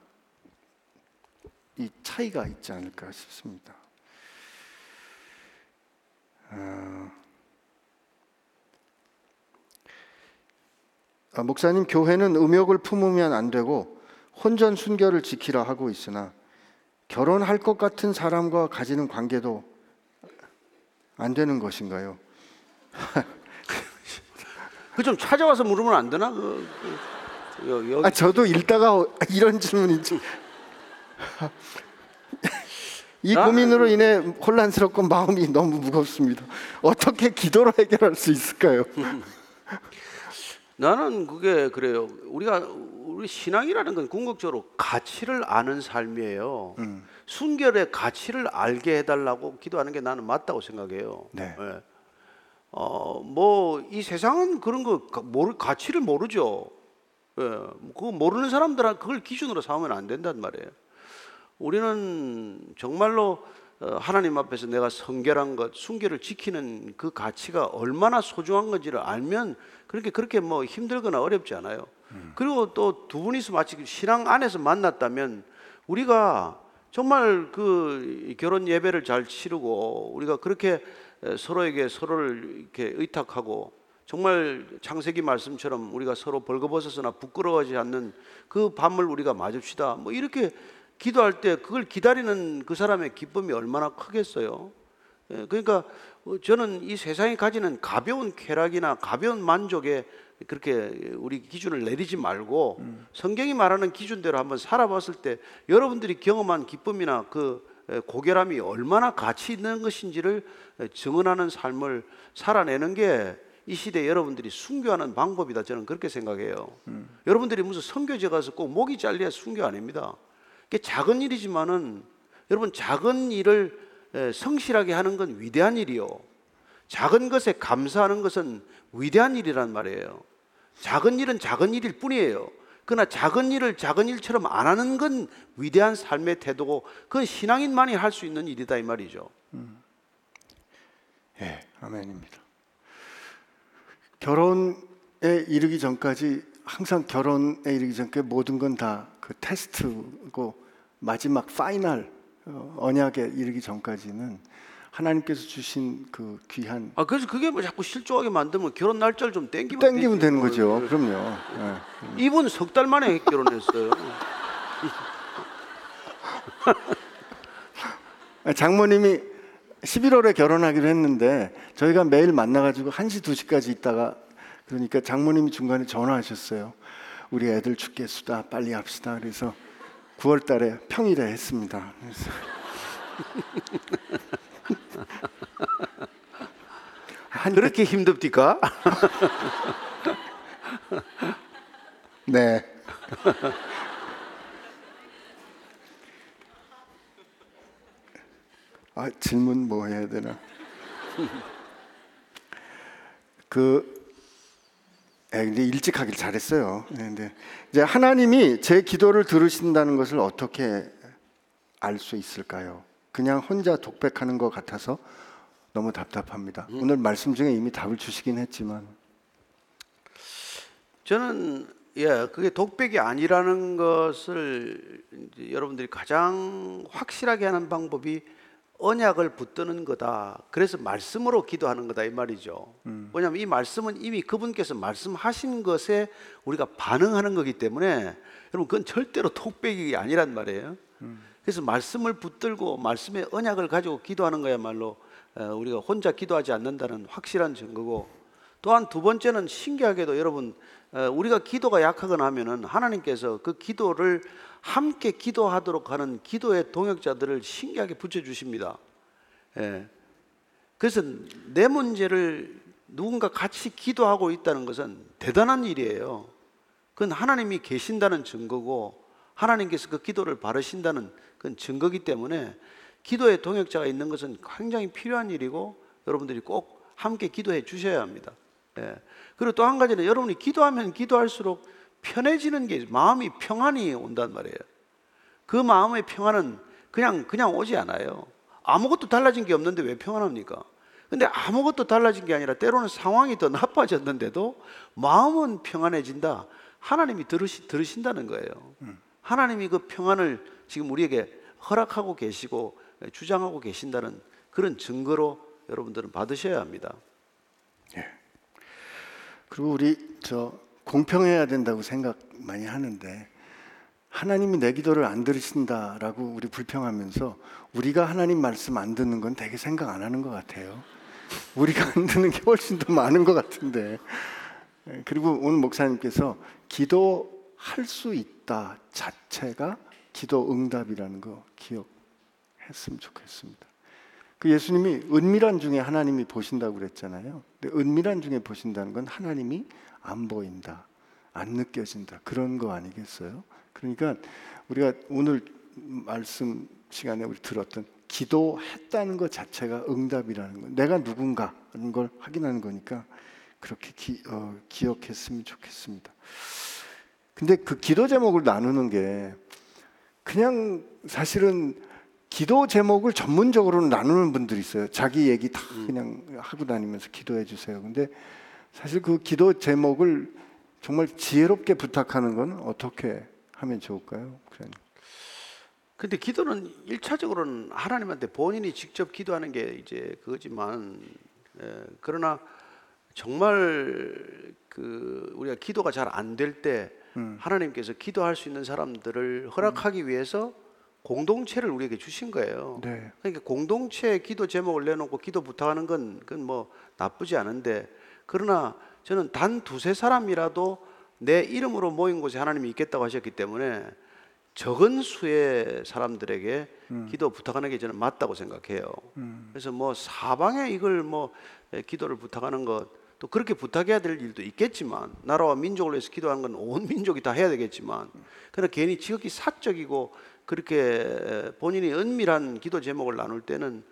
[1.77, 3.75] 이 차이가 있지 않을까 싶습니다.
[6.51, 7.11] 아,
[11.37, 13.99] 아, 목사님 교회는 음욕을 품으면 안 되고
[14.43, 16.33] 혼전 순결을 지키라 하고 있으나
[17.09, 19.65] 결혼할 것 같은 사람과 가지는 관계도
[21.17, 22.19] 안 되는 것인가요?
[24.97, 26.31] 그 좀 찾아와서 물으면 안 되나?
[26.31, 26.67] 그,
[27.61, 30.21] 그, 여, 여, 아 저도 읽다가 이런 질문인지
[33.23, 36.45] 이 나는- 고민으로 인해 혼란스럽고 마음이 너무 무겁습니다.
[36.83, 38.85] 어떻게 기도로 해결할 수 있을까요?
[40.77, 42.09] 나는 그게 그래요.
[42.25, 42.59] 우리가
[43.05, 46.75] 우리 신앙이라는 건 궁극적으로 가치를 아는 삶이에요.
[47.27, 51.29] 순결의 가치를 알게 해달라고 기도하는 게 나는 맞다고 생각해요.
[51.33, 51.55] 네.
[51.59, 51.83] 예.
[52.73, 56.67] 어, 뭐 이 세상은 그런 거 가- 모르 가치를 모르죠.
[57.39, 57.43] 예.
[57.95, 60.69] 그거 모르는 사람들은 그걸 기준으로 삼으면 안 된단 말이에요.
[61.59, 63.45] 우리는 정말로 어,
[64.01, 69.57] 하나님 앞에서 내가 성결한 것, 순결을 지키는 그 가치가 얼마나 소중한 건지를 알면
[69.87, 71.87] 그렇게 그렇게 뭐 힘들거나 어렵지 않아요.
[72.37, 75.43] 그리고 또 두 분이서 마치 신앙 안에서 만났다면
[75.89, 76.61] 우리가
[76.93, 80.81] 정말 그 결혼 예배를 잘 치르고 우리가 그렇게
[81.25, 83.73] 에, 서로에게 서로를 이렇게 의탁하고
[84.07, 88.13] 정말 창세기 말씀처럼 우리가 서로 벌거벗어서나 부끄러워하지 않는
[88.49, 89.97] 그 밤을 우리가 맞읍시다.
[89.97, 90.51] 뭐 이렇게
[90.99, 94.73] 기도할 때 그걸 기다리는 그 사람의 기쁨이 얼마나 크겠어요.
[95.31, 95.85] 예, 그러니까
[96.25, 100.05] 어, 저는 이 세상이 가지는 가벼운 쾌락이나 가벼운 만족에
[100.47, 102.81] 그렇게 우리 기준을 내리지 말고
[103.13, 105.39] 성경이 말하는 기준대로 한번 살아봤을 때
[105.69, 110.45] 여러분들이 경험한 기쁨이나 그 에, 고결함이 얼마나 가치 있는 것인지를
[110.81, 113.37] 에, 증언하는 삶을 살아내는 게
[113.67, 116.69] 이 시대 여러분들이 순교하는 방법이다 저는 그렇게 생각해요.
[117.27, 120.15] 여러분들이 무슨 선교제 가서 꼭 목이 잘려야 순교 아닙니다.
[120.75, 122.03] 이게 작은 일이지만은
[122.51, 123.79] 여러분 작은 일을
[124.13, 126.09] 에, 성실하게 하는 건 위대한 일이요.
[126.89, 128.61] 작은 것에 감사하는 것은
[128.93, 130.21] 위대한 일이란 말이에요.
[130.81, 132.51] 작은 일은 작은 일일 뿐이에요.
[132.87, 138.27] 그러나 작은 일을 작은 일처럼 안 하는 건 위대한 삶의 태도고 그건 신앙인만이 할 수
[138.27, 139.31] 있는 일이다 이 말이죠.
[141.41, 142.37] 예, 아멘입니다.
[144.19, 144.75] 결혼에
[145.23, 150.63] 이르기 전까지 항상 결혼에 이르기 전까지 모든 건 다 그 테스트고
[151.09, 152.11] 마지막 파이널
[152.47, 154.39] 어, 언약에 이르기 전까지는
[154.91, 159.81] 하나님께서 주신 그 귀한 아 그래서 그게 뭐 자꾸 실족하게 만들면 결혼 날짜를 좀 땡기면
[159.81, 160.19] 땡기면.
[160.19, 160.77] 되는 거죠.
[160.77, 161.13] 어, 그럼요.
[161.59, 162.23] 예.
[162.25, 163.91] 이분 석 달 만에 결혼했어요.
[168.57, 169.21] 장모님이
[169.83, 174.17] 11월에 결혼하기로 했는데 저희가 매일 만나가지고 1시 2시까지 있다가
[174.67, 176.73] 그러니까 장모님이 중간에 전화하셨어요.
[177.31, 179.19] 우리 애들 죽겠수다 빨리 합시다.
[179.21, 179.55] 그래서
[180.19, 181.93] 9월 달에 평일에 했습니다.
[187.29, 188.59] 한 그렇게 힘듭니까?
[192.27, 192.65] 네.
[198.95, 200.39] 아 질문 뭐 해야 되나?
[203.49, 203.94] 그
[205.35, 206.87] 예, 근데 일찍 하길 잘했어요.
[206.91, 207.35] 네, 근데
[207.73, 210.89] 이제 하나님이 제 기도를 들으신다는 것을 어떻게
[211.81, 212.85] 알 수 있을까요?
[213.11, 214.97] 그냥 혼자 독백하는 것 같아서
[215.73, 216.69] 너무 답답합니다.
[216.71, 218.87] 오늘 말씀 중에 이미 답을 주시긴 했지만
[221.03, 221.67] 저는
[221.97, 225.03] 예, 그게 독백이 아니라는 것을
[225.51, 228.23] 여러분들이 가장 확실하게 하는 방법이
[228.85, 230.43] 언약을 붙드는 거다.
[230.51, 232.75] 그래서 말씀으로 기도하는 거다 이 말이죠.
[233.15, 236.09] 왜냐하면 이 말씀은 이미 그분께서 말씀하신 것에
[236.45, 238.15] 우리가 반응하는 거기 때문에
[238.53, 240.77] 여러분 그건 절대로 독백이 아니란 말이에요.
[241.43, 244.97] 그래서 말씀을 붙들고 말씀의 언약을 가지고 기도하는 거야말로
[245.35, 248.09] 어, 우리가 혼자 기도하지 않는다는 확실한 증거고
[248.63, 250.55] 또한 두 번째는 신기하게도 여러분
[250.93, 254.23] 어, 우리가 기도가 약하거나 하면은 하나님께서 그 기도를
[254.65, 258.79] 함께 기도하도록 하는 기도의 동역자들을 신기하게 붙여주십니다.
[259.59, 259.87] 예.
[260.79, 261.03] 그래서
[261.53, 266.31] 내 문제를 누군가 같이 기도하고 있다는 것은 대단한 일이에요.
[266.95, 269.05] 그건 하나님이 계신다는 증거고
[269.35, 272.57] 하나님께서 그 기도를 바르신다는 그건 증거기 때문에
[273.03, 278.33] 기도의 동역자가 있는 것은 굉장히 필요한 일이고 여러분들이 꼭 함께 기도해 주셔야 합니다.
[278.79, 278.97] 예.
[279.37, 281.63] 그리고 또 한 가지는 여러분이 기도하면 기도할수록
[282.05, 284.55] 편해지는 게 마음이 평안이 온단 말이에요.
[285.47, 286.59] 그 마음의 평안은
[286.91, 288.27] 그냥 그냥 오지 않아요.
[288.63, 290.63] 아무것도 달라진 게 없는데 왜 평안합니까?
[291.11, 294.61] 근데 아무것도 달라진 게 아니라 때로는 상황이 더 나빠졌는데도
[294.95, 296.47] 마음은 평안해진다.
[296.79, 298.75] 하나님이 들으시, 들으신다는 거예요.
[299.23, 301.41] 하나님이 그 평안을 지금 우리에게
[301.71, 302.79] 허락하고 계시고
[303.13, 306.95] 주장하고 계신다는 그런 증거로 여러분들은 받으셔야 합니다.
[309.49, 313.29] 그리고 우리 저 공평해야 된다고 생각 많이 하는데
[314.09, 317.37] 하나님이 내 기도를 안 들으신다라고 우리 불평하면서
[317.75, 320.83] 우리가 하나님 말씀 안 듣는 건 되게 생각 안 하는 것 같아요.
[321.57, 323.99] 우리가 안 듣는 게 훨씬 더 많은 것 같은데.
[324.89, 326.37] 예, 그리고 오늘 목사님께서
[326.69, 329.79] 기도할 수 있다 자체가
[330.13, 333.67] 기도 응답이라는 거 기억했으면 좋겠습니다.
[334.39, 337.43] 그 예수님이 은밀한 중에 하나님이 보신다고 그랬잖아요.
[337.61, 339.67] 근데 은밀한 중에 보신다는 건 하나님이
[340.05, 340.87] 안 보인다,
[341.33, 343.43] 안 느껴진다 그런 거 아니겠어요?
[343.73, 344.15] 그러니까
[344.69, 345.45] 우리가 오늘
[345.75, 353.05] 말씀 시간에 우리 들었던 기도했다는 것 자체가 응답이라는 거, 내가 누군가 하는 걸 확인하는 거니까
[353.59, 356.13] 그렇게 기, 어, 기억했으면 좋겠습니다.
[357.33, 359.35] 근데 그 기도 제목을 나누는 게
[360.23, 361.75] 그냥 사실은
[362.29, 364.87] 기도 제목을 전문적으로 나누는 분들이 있어요.
[364.89, 367.81] 자기 얘기 다 그냥 하고 다니면서 기도해 주세요.
[367.81, 368.07] 근데
[368.75, 370.35] 사실 그 기도 제목을
[370.81, 374.39] 정말 지혜롭게 부탁하는 건 어떻게 하면 좋을까요?
[375.97, 381.01] 근데 기도는 일차적으로는 하나님한테 본인이 직접 기도하는 게 이제 그거지만
[381.63, 382.41] 예, 그러나
[383.15, 386.91] 정말 그 우리가 기도가 잘 안 될때
[387.39, 390.53] 하나님께서 기도할 수 있는 사람들을 허락하기 위해서
[391.05, 392.81] 공동체를 우리에게 주신 거예요.
[392.83, 393.13] 네.
[393.21, 397.89] 그러니까 공동체 기도 제목을 내놓고 기도 부탁하는 건 그건 뭐 나쁘지 않은데
[398.27, 400.79] 그러나 저는 단 두세 사람이라도
[401.19, 403.85] 내 이름으로 모인 곳에 하나님이 있겠다고 하셨기 때문에
[404.55, 406.69] 적은 수의 사람들에게
[407.11, 408.85] 기도 부탁하는 게 저는 맞다고 생각해요.
[409.53, 411.33] 그래서 뭐 사방에 이걸 뭐
[411.73, 416.55] 에, 기도를 부탁하는 것 또 그렇게 부탁해야 될 일도 있겠지만 나라와 민족을 위해서 기도하는 건
[416.57, 418.11] 온 민족이 다 해야 되겠지만
[418.53, 420.13] 그러나 괜히 지극히 사적이고
[420.45, 423.83] 그렇게 본인이 은밀한 기도 제목을 나눌 때는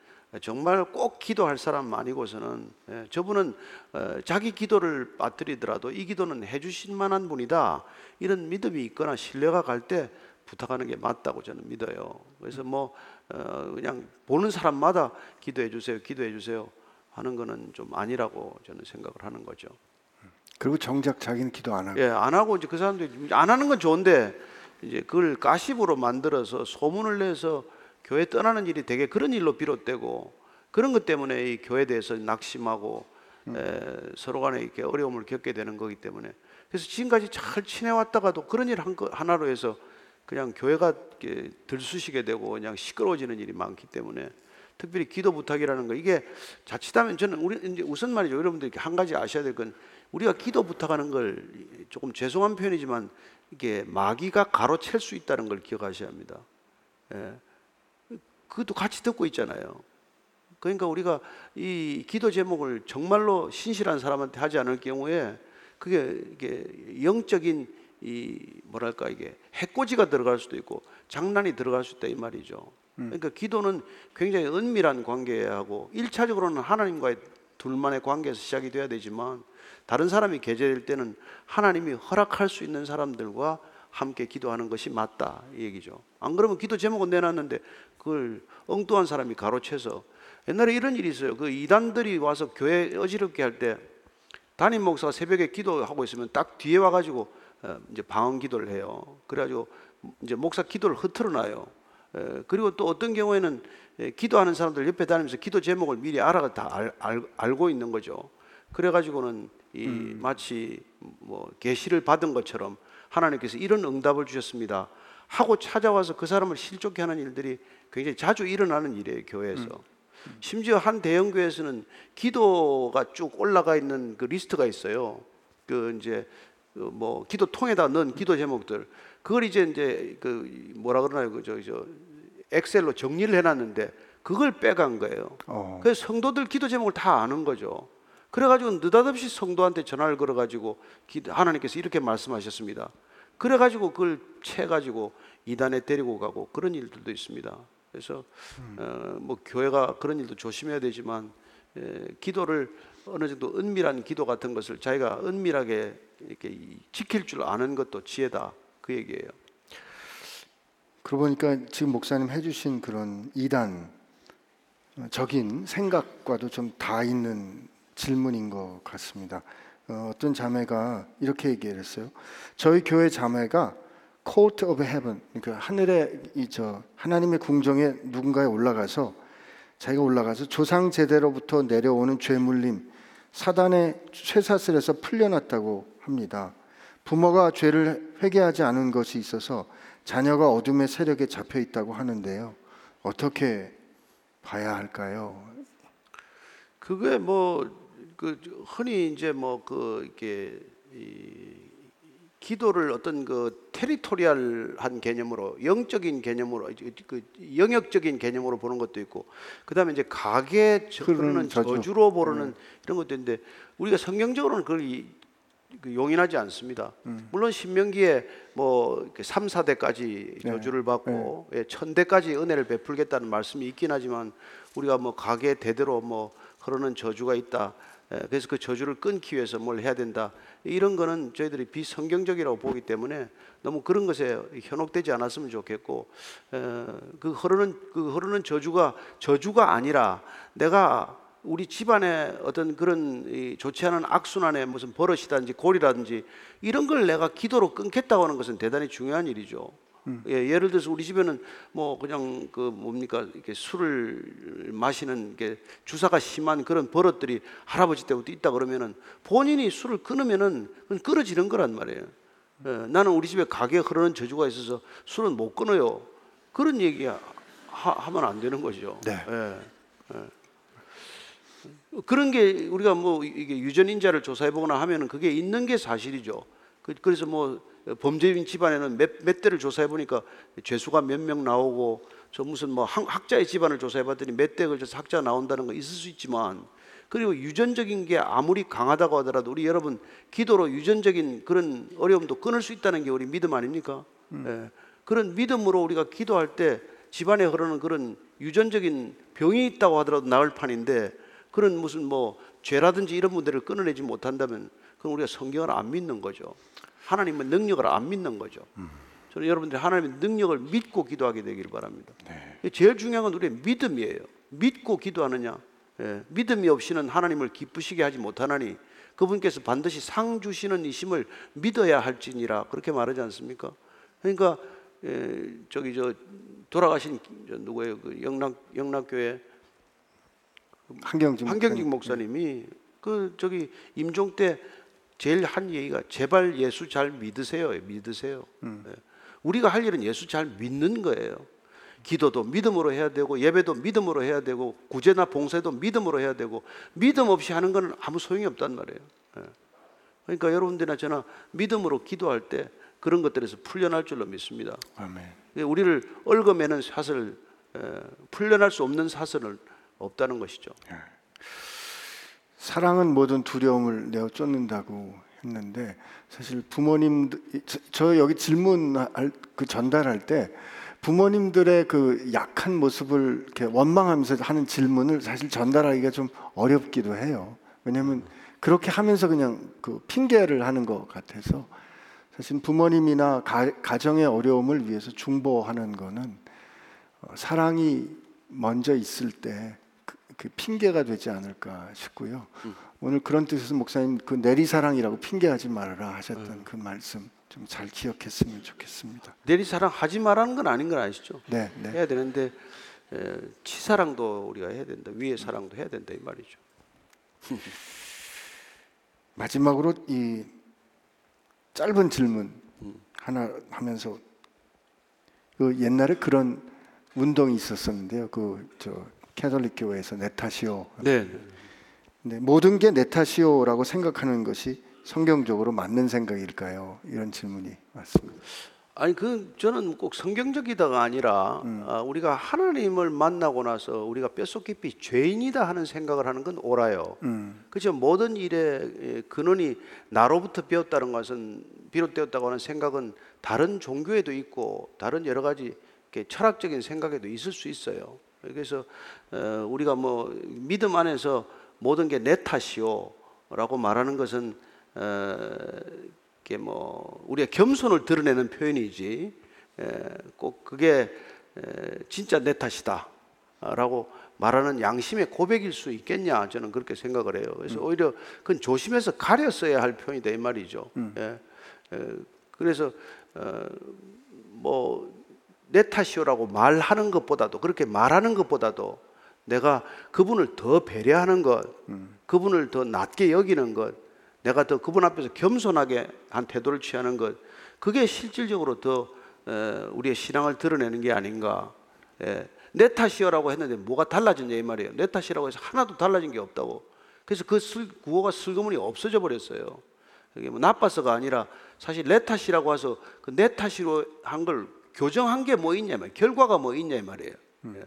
[0.40, 3.54] 정말 꼭 기도할 사람 아니고서는 예, 저분은
[3.92, 7.84] 어, 자기 기도를 빠뜨리더라도 이 기도는 해주실 만한 분이다
[8.18, 10.08] 이런 믿음이 있거나 신뢰가 갈 때
[10.46, 12.20] 부탁하는 게 맞다고 저는 믿어요.
[12.40, 12.94] 그래서 뭐
[13.32, 15.10] 어, 그냥 보는 사람마다
[15.40, 16.68] 기도해 주세요, 기도해 주세요
[17.12, 19.68] 하는 거는 좀 아니라고 저는 생각을 하는 거죠.
[20.58, 23.78] 그리고 정작 자기는 기도 안 하고 예, 안 하고 이제 그 사람들이 안 하는 건
[23.78, 24.34] 좋은데
[24.80, 27.64] 이제 그걸 가십으로 만들어서 소문을 내서
[28.12, 30.34] 교회 떠나는 일이 되게 그런 일로 비롯되고
[30.70, 33.06] 그런 것 때문에 이 교회에 대해서 낙심하고
[33.48, 33.80] 에,
[34.18, 36.30] 서로 간에 이렇게 어려움을 겪게 되는 거기 때문에
[36.68, 39.78] 그래서 지금까지 잘 지내왔다가도 그런 일한거 하나로 해서
[40.26, 44.28] 그냥 교회가 이렇게 들쑤시게 되고 그냥 시끄러워지는 일이 많기 때문에
[44.76, 46.22] 특별히 기도 부탁이라는 거 이게
[46.66, 49.72] 자칫하면 저는 우리 이제 우선 말이죠 여러분들이 한 가지 아셔야 될 건
[50.10, 51.42] 우리가 기도 부탁하는 걸
[51.88, 53.08] 조금 죄송한 표현이지만
[53.52, 56.40] 이게 마귀가 가로챌 수 있다는 걸 기억하셔야 합니다.
[57.14, 57.32] 예.
[58.52, 59.80] 그것도 같이 듣고 있잖아요.
[60.60, 61.20] 그러니까 우리가
[61.54, 65.38] 이 기도 제목을 정말로 신실한 사람한테 하지 않을 경우에
[65.78, 67.66] 그게 이게 영적인
[68.02, 72.70] 이 뭐랄까 이게 해코지가 들어갈 수도 있고 장난이 들어갈 수 있다 이 말이죠.
[72.94, 73.80] 그러니까 기도는
[74.14, 77.16] 굉장히 은밀한 관계하고 일차적으로는 하나님과의
[77.56, 79.42] 둘만의 관계에서 시작이 돼야 되지만
[79.86, 83.58] 다른 사람이 계제될 때는 하나님이 허락할 수 있는 사람들과
[83.92, 86.02] 함께 기도하는 것이 맞다 이 얘기죠.
[86.18, 87.58] 안 그러면 기도 제목은 내놨는데
[88.02, 90.02] 그걸 엉뚱한 사람이 가로채서
[90.48, 91.36] 옛날에 이런 일이 있어요.
[91.36, 93.78] 그 이단들이 와서 교회 어지럽게 할 때
[94.56, 97.32] 담임 목사가 새벽에 기도하고 있으면 딱 뒤에 와가지고
[97.62, 99.20] 어, 이제 방언 기도를 해요.
[99.28, 99.68] 그래가지고
[100.22, 101.66] 이제 목사 기도를 흐트러놔요.
[102.16, 103.62] 에, 그리고 또 어떤 경우에는
[104.00, 108.30] 에, 기도하는 사람들 옆에 다니면서 기도 제목을 미리 알아가 다 알, 알, 알고 있는 거죠.
[108.72, 112.76] 그래가지고는 이 마치 뭐 계시를 받은 것처럼
[113.08, 114.88] 하나님께서 이런 응답을 주셨습니다.
[115.32, 117.58] 하고 찾아와서 그 사람을 실족해 하는 일들이
[117.90, 119.66] 굉장히 자주 일어나는 일이에요 교회에서.
[120.40, 125.22] 심지어 한 대형 교회에서는 기도가 쭉 올라가 있는 그 리스트가 있어요.
[125.66, 126.28] 그 이제
[126.74, 128.86] 그뭐 기도 통에다 넣은 기도 제목들
[129.22, 131.86] 그걸 이제 이제 그 뭐라 그러나요 그저 저
[132.50, 133.90] 엑셀로 정리를 해놨는데
[134.22, 135.38] 그걸 빼간 거예요.
[135.46, 135.80] 어.
[135.82, 137.88] 그래서 성도들 기도 제목을 다 아는 거죠.
[138.30, 142.90] 그래가지고 느닷없이 성도한테 전화를 걸어가지고 기- 하나님께서 이렇게 말씀하셨습니다.
[143.38, 145.12] 그래가지고 그걸 채가지고
[145.46, 147.58] 이단에 데리고 가고 그런 일들도 있습니다.
[147.90, 148.24] 그래서
[148.78, 151.32] 어, 뭐 교회가 그런 일도 조심해야 되지만
[151.76, 152.74] 에, 기도를
[153.06, 158.52] 어느 정도 은밀한 기도 같은 것을 자기가 은밀하게 이렇게 이- 지킬 줄 아는 것도 지혜다
[158.80, 159.28] 그 얘기예요.
[161.02, 163.90] 그러고 보니까 지금 목사님 해주신 그런 이단
[164.98, 169.42] 어, 적인 생각과도 좀 다 있는 질문인 것 같습니다.
[169.88, 172.10] 어, 어떤 자매가 이렇게 얘기를 했어요.
[172.56, 173.74] 저희 교회 자매가
[174.28, 179.14] court of heaven, 그러니까 하늘의 이 저 하나님의 궁정에 누군가에 올라가서
[179.78, 182.88] 자기가 올라가서 조상 제대로부터 내려오는 죄물림,
[183.32, 186.54] 사단의 쇠사슬에서 풀려났다고 합니다.
[187.04, 189.66] 부모가 죄를 회개하지 않은 것이 있어서
[190.04, 192.54] 자녀가 어둠의 세력에 잡혀 있다고 하는데요.
[193.02, 193.72] 어떻게
[194.42, 195.42] 봐야 할까요?
[196.78, 197.81] 그게 뭐
[198.22, 200.60] 그 흔히 이제 뭐 그 이렇게
[200.94, 201.56] 이
[202.38, 206.70] 기도를 어떤 그 테리토리얼한 개념으로 영적인 개념으로
[207.08, 207.22] 그
[207.56, 209.26] 영역적인 개념으로 보는 것도 있고
[209.64, 211.74] 그다음에 이제 가게 흐르는 저주.
[211.76, 212.54] 저주로 보는
[212.84, 213.38] 이런 것도 있는데
[213.78, 215.04] 우리가 성경적으로는 그걸 이-
[215.80, 216.92] 그 용인하지 않습니다.
[217.32, 220.50] 물론 신명기에 뭐 이렇게 3, 4대까지 네.
[220.50, 224.32] 저주를 받고 예, 천대까지 은혜를 베풀겠다는 말씀이 있긴 하지만
[224.76, 227.72] 우리가 뭐 가게 대대로 뭐 흐르는 저주가 있다.
[228.12, 230.32] 예, 그래서 그 저주를 끊기 위해서 뭘 해야 된다.
[230.64, 233.28] 이런 거는 저희들이 비성경적이라고 보기 때문에
[233.62, 236.08] 너무 그런 것에 현혹되지 않았으면 좋겠고
[236.52, 236.86] 에,
[237.20, 244.04] 그 흐르는 그 흐르는 저주가 저주가 아니라 내가 우리 집안에 어떤 그런 이 좋지 않은
[244.04, 246.24] 악순환의 무슨 버릇이라든지 골이라든지
[246.60, 249.72] 이런 걸 내가 기도로 끊겠다고 하는 것은 대단히 중요한 일이죠.
[250.26, 251.40] 예, 예를 들어서 우리 집에는
[251.70, 258.50] 뭐 그냥 그 뭡니까 이렇게 술을 마시는 게 주사가 심한 그런 버릇들이 할아버지 때부터 있다
[258.50, 260.68] 그러면은 본인이 술을 끊으면은
[261.04, 262.04] 끊어지는 거란 말이에요.
[262.66, 266.02] 예, 나는 우리 집에 가게 흐르는 저주가 있어서 술은 못 끊어요.
[266.52, 267.18] 그런 얘기 하,
[267.68, 269.00] 하면 안 되는 거죠.
[269.04, 269.16] 네.
[269.28, 269.60] 예,
[270.16, 270.24] 예.
[272.06, 276.44] 그런 게 우리가 뭐 이게 유전인자를 조사해 보거나 하면은 그게 있는 게 사실이죠.
[276.82, 277.60] 그- 그래서 뭐
[278.00, 280.22] 범죄인 집안에는 몇, 몇 대를 조사해 보니까
[280.62, 284.96] 죄수가 몇 명 나오고 저 무슨 뭐 학- 학자의 집안을 조사해 봤더니 몇 대 걸쳐서
[284.96, 286.64] 학자 나온다는 거 있을 수 있지만
[287.08, 289.98] 그리고 유전적인 게 아무리 강하다고 하더라도 우리 여러분
[290.30, 294.04] 기도로 유전적인 그런 어려움도 끊을 수 있다는 게 우리 믿음 아닙니까?
[294.46, 294.70] 예.
[295.04, 296.80] 그런 믿음으로 우리가 기도할 때
[297.10, 301.12] 집안에 흐르는 그런 유전적인 병이 있다고 하더라도 나을 판인데
[301.50, 306.54] 그런 무슨 뭐 죄라든지 이런 문제를 끊어내지 못한다면 그건 우리가 성경을 안 믿는 거죠.
[307.12, 308.62] 하나님의 능력을 안 믿는 거죠.
[309.32, 312.12] 저는 여러분들이 하나님의 능력을 믿고 기도하게 되기를 바랍니다.
[312.72, 314.18] 제일 중요한 건 우리의 믿음이에요.
[314.50, 315.58] 믿고 기도하느냐.
[316.00, 318.76] 예, 믿음이 없이는 하나님을 기쁘시게 하지 못하나니
[319.14, 323.72] 그분께서 반드시 상 주시는 이심을 믿어야 할지니라 그렇게 말하지 않습니까?
[324.20, 324.58] 그러니까
[325.04, 326.14] 예, 저기 저
[326.70, 327.98] 돌아가신 저 누구예요?
[328.00, 329.40] 그 영락 영락교회
[331.02, 332.66] 한경진 한경직 목사님이
[333.00, 334.60] 그 저기 임종 때
[335.22, 337.68] 제일 한 얘기가 제발 예수 잘 믿으세요.
[337.84, 338.44] 믿으세요.
[338.64, 338.92] 예.
[339.44, 341.36] 우리가 할 일은 예수 잘 믿는 거예요.
[342.02, 346.64] 기도도 믿음으로 해야 되고 예배도 믿음으로 해야 되고 구제나 봉사도 믿음으로 해야 되고
[346.94, 348.98] 믿음 없이 하는 건 아무 소용이 없단 말이에요.
[349.36, 349.42] 예.
[350.26, 352.68] 그러니까 여러분들이나 저나 믿음으로 기도할 때
[352.98, 354.76] 그런 것들에서 풀려날 줄로 믿습니다.
[354.96, 355.24] 아멘.
[355.56, 357.38] 예, 우리를 얽어매는 사슬,
[357.76, 357.80] 에,
[358.32, 359.60] 풀려날 수 없는 사슬은
[360.00, 360.72] 없다는 것이죠.
[362.62, 365.96] 사랑은 모든 두려움을 내어 쫓는다고 했는데
[366.28, 367.28] 사실 부모님
[367.66, 368.94] 저- 저 여기 질문
[369.56, 370.48] 그 전달할 때
[371.00, 377.56] 부모님들의 그 약한 모습을 이렇게 원망하면서 하는 질문을 사실 전달하기가 좀 어렵기도 해요.
[377.84, 378.22] 왜냐하면
[378.60, 381.66] 그렇게 하면서 그냥 그 핑계를 하는 것 같아서
[382.36, 386.38] 사실 부모님이나 가, 가정의 어려움을 위해서 중보하는 거는
[387.22, 388.08] 어, 사랑이
[388.46, 389.76] 먼저 있을 때
[390.42, 392.48] 그, 그 핑계가 되지 않을까 싶고요.
[393.00, 399.36] 오늘 그런 뜻에서 목사님 그 내리사랑이라고 핑계하지 말아라 하셨던 그 말씀 좀 잘 기억했으면 좋겠습니다.
[399.44, 401.40] 내리사랑 하지 말라는 건 아닌 건 아시죠?
[401.46, 401.90] 네, 네.
[401.90, 402.50] 해야 되는데
[403.12, 405.12] 에, 치사랑도 우리가 해야 된다.
[405.14, 406.58] 위의 사랑도 해야 된다 이 말이죠.
[409.34, 410.44] 마지막으로 이
[411.74, 412.52] 짧은 질문
[413.14, 414.18] 하나 하면서
[415.58, 416.62] 그 옛날에 그런
[417.14, 418.28] 운동이 있었었는데요.
[418.30, 420.86] 그 저 캐톨릭 교회에서 내 탓이요.
[421.02, 421.28] 네.
[422.22, 427.00] 네, 모든 게 내 탓이요라고 생각하는 것이 성경적으로 맞는 생각일까요?
[427.04, 428.34] 이런 질문이 왔습니다.
[428.94, 435.66] 아니 그 저는 꼭 성경적이다가 아니라 아, 우리가 하나님을 만나고 나서 우리가 뼛속 깊이 죄인이다
[435.66, 437.16] 하는 생각을 하는 건 옳아요.
[437.22, 437.92] 음, 그렇죠.
[437.94, 439.76] 모든 일의 예, 근원이
[440.10, 445.74] 나로부터 배웠다는 것은 비롯되었다고 하는 생각은 다른 종교에도 있고 다른 여러 가지
[446.28, 448.18] 철학적인 생각에도 있을 수 있어요.
[448.42, 448.84] 그래서
[449.30, 451.46] 어, 우리가 뭐 믿음 안에서
[451.78, 454.54] 모든 게 내 탓이요라고 말하는 것은
[454.94, 455.48] 어,
[456.44, 459.32] 이게 뭐 우리가 겸손을 드러내는 표현이지
[459.80, 459.84] 에,
[460.36, 461.10] 꼭 그게
[461.56, 467.54] 에, 진짜 내 탓이다라고 말하는 양심의 고백일 수 있겠냐 저는 그렇게 생각을 해요.
[467.56, 468.12] 그래서 오히려
[468.42, 470.90] 그건 조심해서 가렸어야 할 표현이다 이 말이죠.
[471.16, 471.38] 예.
[471.92, 472.06] 에,
[472.50, 472.92] 그래서
[473.34, 473.64] 어,
[474.50, 475.21] 뭐
[475.72, 478.98] 내 탓이요라고 말하는 것보다도 그렇게 말하는 것보다도
[479.46, 481.62] 내가 그분을 더 배려하는 것,
[482.26, 483.94] 그분을 더 낮게 여기는 것,
[484.42, 487.36] 내가 더 그분 앞에서 겸손하게 한 태도를 취하는 것,
[487.78, 489.08] 그게 실질적으로 더
[489.48, 491.72] 에, 우리의 신앙을 드러내는 게 아닌가.
[492.22, 492.48] 예.
[492.70, 494.92] 내 탓이요라고 했는데 뭐가 달라졌냐 이 말이에요.
[494.94, 496.84] 내 탓이라고 해서 하나도 달라진 게 없다고.
[497.24, 499.78] 그래서 그 슬, 구호가 슬그머니 없어져 버렸어요.
[500.36, 501.46] 이게 뭐 나빠서가 아니라
[501.78, 506.58] 사실 내 탓이라고 해서 그 내 탓으로 한 걸 교정한 게 뭐 있냐 말 결과가
[506.58, 507.34] 뭐 있냐 이 말이에요.
[507.76, 507.84] 예.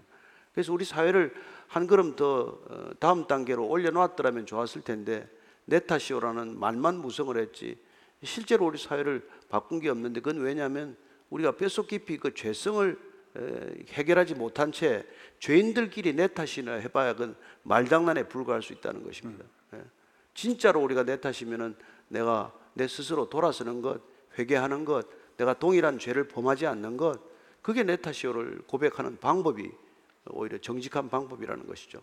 [0.54, 1.34] 그래서 우리 사회를
[1.68, 5.28] 한 걸음 더 어, 다음 단계로 올려놓았더라면 좋았을 텐데
[5.66, 7.78] 내 탓이오라는 말만 무성을 했지
[8.24, 10.96] 실제로 우리 사회를 바꾼 게 없는데 그건 왜냐하면
[11.30, 12.98] 우리가 뼛속 깊이 그 죄성을
[13.38, 15.06] 에, 해결하지 못한 채
[15.40, 19.44] 죄인들끼리 내 탓이나 해봐야 그건 말장난에 불과할 수 있다는 것입니다.
[19.74, 19.82] 예.
[20.34, 21.76] 진짜로 우리가 내 탓이면은
[22.08, 24.02] 내가 내 스스로 돌아서는 것,
[24.38, 27.20] 회개하는 것, 내가 동일한 죄를 범하지 않는 것,
[27.62, 29.72] 그게 내 탓이오를 고백하는 방법이
[30.28, 32.02] 오히려 정직한 방법이라는 것이죠.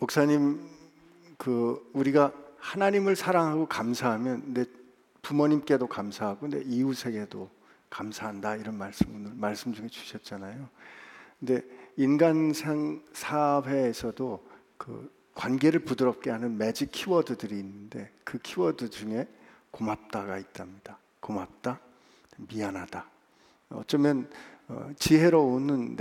[0.00, 0.68] 목사님
[1.38, 4.64] 그 우리가 하나님을 사랑하고 감사하면 내
[5.22, 7.50] 부모님께도 감사하고 내 이웃에게도
[7.90, 10.68] 감사한다 이런 말씀을 말씀 중에 주셨잖아요.
[11.38, 11.62] 근데
[11.96, 19.26] 인간상 사회에서도 그 관계를 부드럽게 하는 매직 키워드들이 있는데 그 키워드 중에
[19.70, 20.98] 고맙다가 있답니다.
[21.20, 21.80] 고맙다,
[22.36, 23.06] 미안하다.
[23.70, 24.30] 어쩌면
[24.68, 25.96] 어, 지혜로우는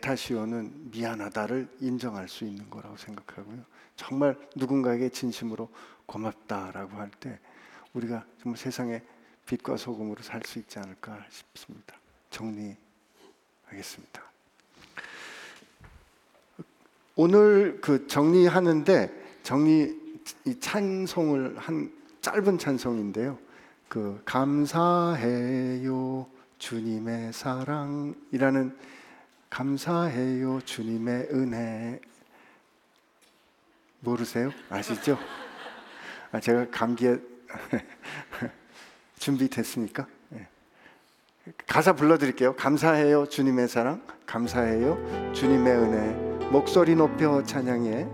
[0.00, 3.62] 탓이오는 미안하다를 인정할 수 있는 거라고 생각하고요.
[3.96, 5.68] 정말 누군가에게 진심으로
[6.06, 7.38] 고맙다라고 할 때
[7.92, 9.02] 우리가 정말 세상에
[9.46, 11.96] 빛과 소금으로 살 수 있지 않을까 싶습니다.
[12.30, 14.35] 정리하겠습니다.
[17.18, 19.98] 오늘 그 정리하는데 정리
[20.44, 21.90] 이 찬송을 한
[22.20, 23.38] 짧은 찬송인데요.
[23.88, 26.26] 그 감사해요
[26.58, 28.76] 주님의 사랑이라는
[29.48, 32.00] 감사해요 주님의 은혜
[34.00, 34.50] 모르세요?
[34.68, 35.18] 아시죠?
[36.32, 37.16] 아, 제가 감기에
[39.18, 40.06] 준비됐습니까?
[41.48, 41.52] 예.
[41.66, 42.54] 가사 불러드릴게요.
[42.56, 46.48] 감사해요 주님의 사랑, 감사해요 주님의 은혜.
[46.50, 47.90] 목소리 높여 찬양해.
[47.90, 48.06] 예.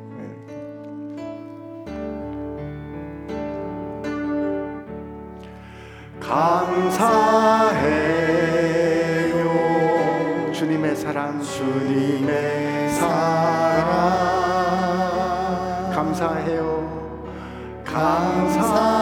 [9.22, 13.92] 감사해요 주님의 사랑 주님의 사랑
[15.92, 16.82] 감사해요
[17.84, 19.01] 감사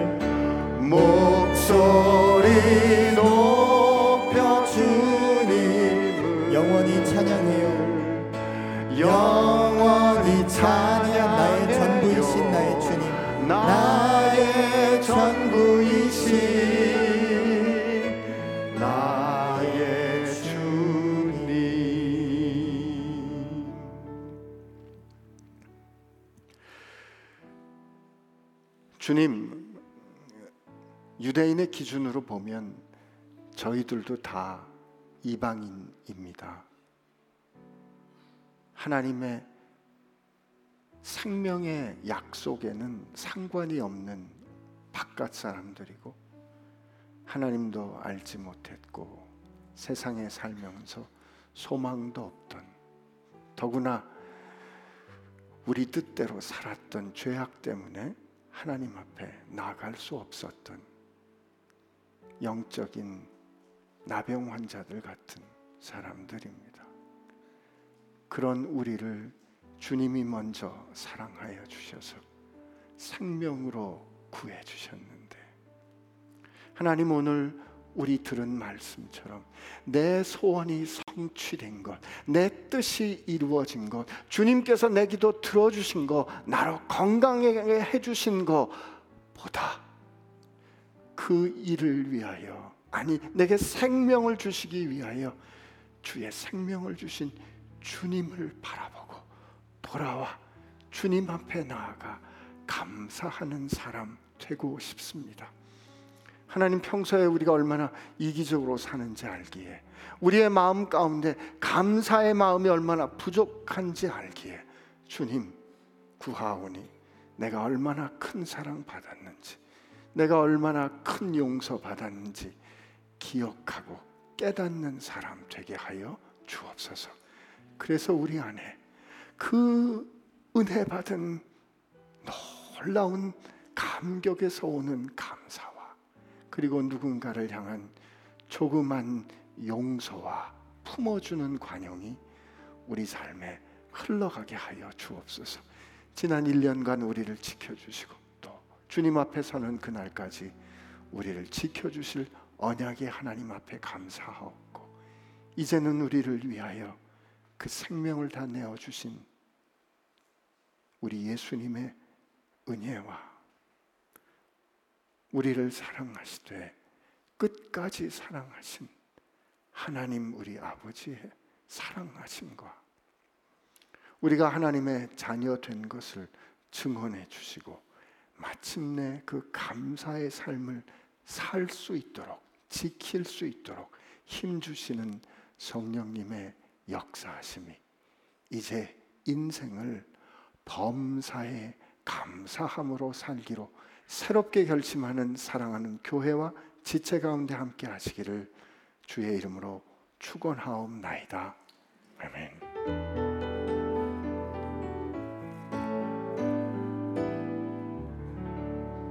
[31.31, 32.75] 유대인의 기준으로 보면
[33.55, 34.67] 저희들도 다
[35.23, 36.65] 이방인입니다.
[38.73, 39.47] 하나님의
[41.01, 44.29] 생명의 약속에는 상관이 없는
[44.91, 46.13] 바깥 사람들이고
[47.23, 49.25] 하나님도 알지 못했고
[49.73, 51.07] 세상에 살면서
[51.53, 52.61] 소망도 없던
[53.55, 54.05] 더구나
[55.65, 58.13] 우리 뜻대로 살았던 죄악 때문에
[58.49, 60.90] 하나님 앞에 나아갈 수 없었던
[62.41, 63.27] 영적인
[64.05, 65.43] 나병 환자들 같은
[65.79, 66.85] 사람들입니다.
[68.27, 69.31] 그런 우리를
[69.79, 72.15] 주님이 먼저 사랑하여 주셔서
[72.97, 75.37] 생명으로 구해 주셨는데
[76.73, 77.59] 하나님 오늘
[77.93, 79.43] 우리 들은 말씀처럼
[79.83, 87.81] 내 소원이 성취된 것, 내 뜻이 이루어진 것, 주님께서 내 기도 들어주신 것, 나로 건강하게
[87.81, 89.80] 해주신 것보다
[91.31, 95.33] 그 일을 위하여 아니 내게 생명을 주시기 위하여
[96.01, 97.31] 주의 생명을 주신
[97.79, 99.15] 주님을 바라보고
[99.81, 100.37] 돌아와
[100.89, 102.19] 주님 앞에 나아가
[102.67, 105.49] 감사하는 사람 되고 싶습니다.
[106.47, 109.81] 하나님 평소에 우리가 얼마나 이기적으로 사는지 알기에
[110.19, 114.61] 우리의 마음 가운데 감사의 마음이 얼마나 부족한지 알기에
[115.07, 115.53] 주님
[116.17, 116.89] 구하오니
[117.37, 119.61] 내가 얼마나 큰 사랑 받았는지
[120.13, 122.53] 내가 얼마나 큰 용서 받았는지
[123.19, 123.99] 기억하고
[124.37, 127.09] 깨닫는 사람 되게 하여 주옵소서.
[127.77, 128.77] 그래서 우리 안에
[129.37, 130.09] 그
[130.55, 131.39] 은혜 받은
[132.77, 133.33] 놀라운
[133.73, 135.95] 감격에서 오는 감사와
[136.49, 137.89] 그리고 누군가를 향한
[138.49, 139.25] 조그만
[139.65, 140.53] 용서와
[140.83, 142.17] 품어주는 관용이
[142.87, 143.59] 우리 삶에
[143.91, 145.61] 흘러가게 하여 주옵소서.
[146.13, 148.20] 지난 1년간 우리를 지켜주시고 또
[148.91, 150.51] 주님 앞에 서는 그날까지
[151.13, 152.27] 우리를 지켜주실
[152.57, 154.85] 언약의 하나님 앞에 감사하옵고
[155.55, 156.99] 이제는 우리를 위하여
[157.57, 159.17] 그 생명을 다 내어 주신
[160.99, 161.95] 우리 예수님의
[162.67, 163.31] 은혜와
[165.31, 166.75] 우리를 사랑하시되
[167.37, 168.89] 끝까지 사랑하신
[169.71, 171.31] 하나님 우리 아버지의
[171.69, 172.81] 사랑하심과
[174.19, 176.27] 우리가 하나님의 자녀 된 것을
[176.71, 177.90] 증언해 주시고
[178.41, 180.83] 마침내 그 감사의 삶을
[181.25, 183.91] 살 수 있도록 지킬 수 있도록
[184.25, 185.21] 힘 주시는
[185.57, 186.53] 성령님의
[186.89, 187.73] 역사하심이
[188.49, 190.05] 이제 인생을
[190.65, 193.71] 범사에 감사함으로 살기로
[194.07, 196.51] 새롭게 결심하는 사랑하는 교회와
[196.83, 198.51] 지체 가운데 함께 하시기를
[199.05, 199.83] 주의 이름으로
[200.19, 201.55] 축원하옵나이다.
[202.19, 203.20] 아멘.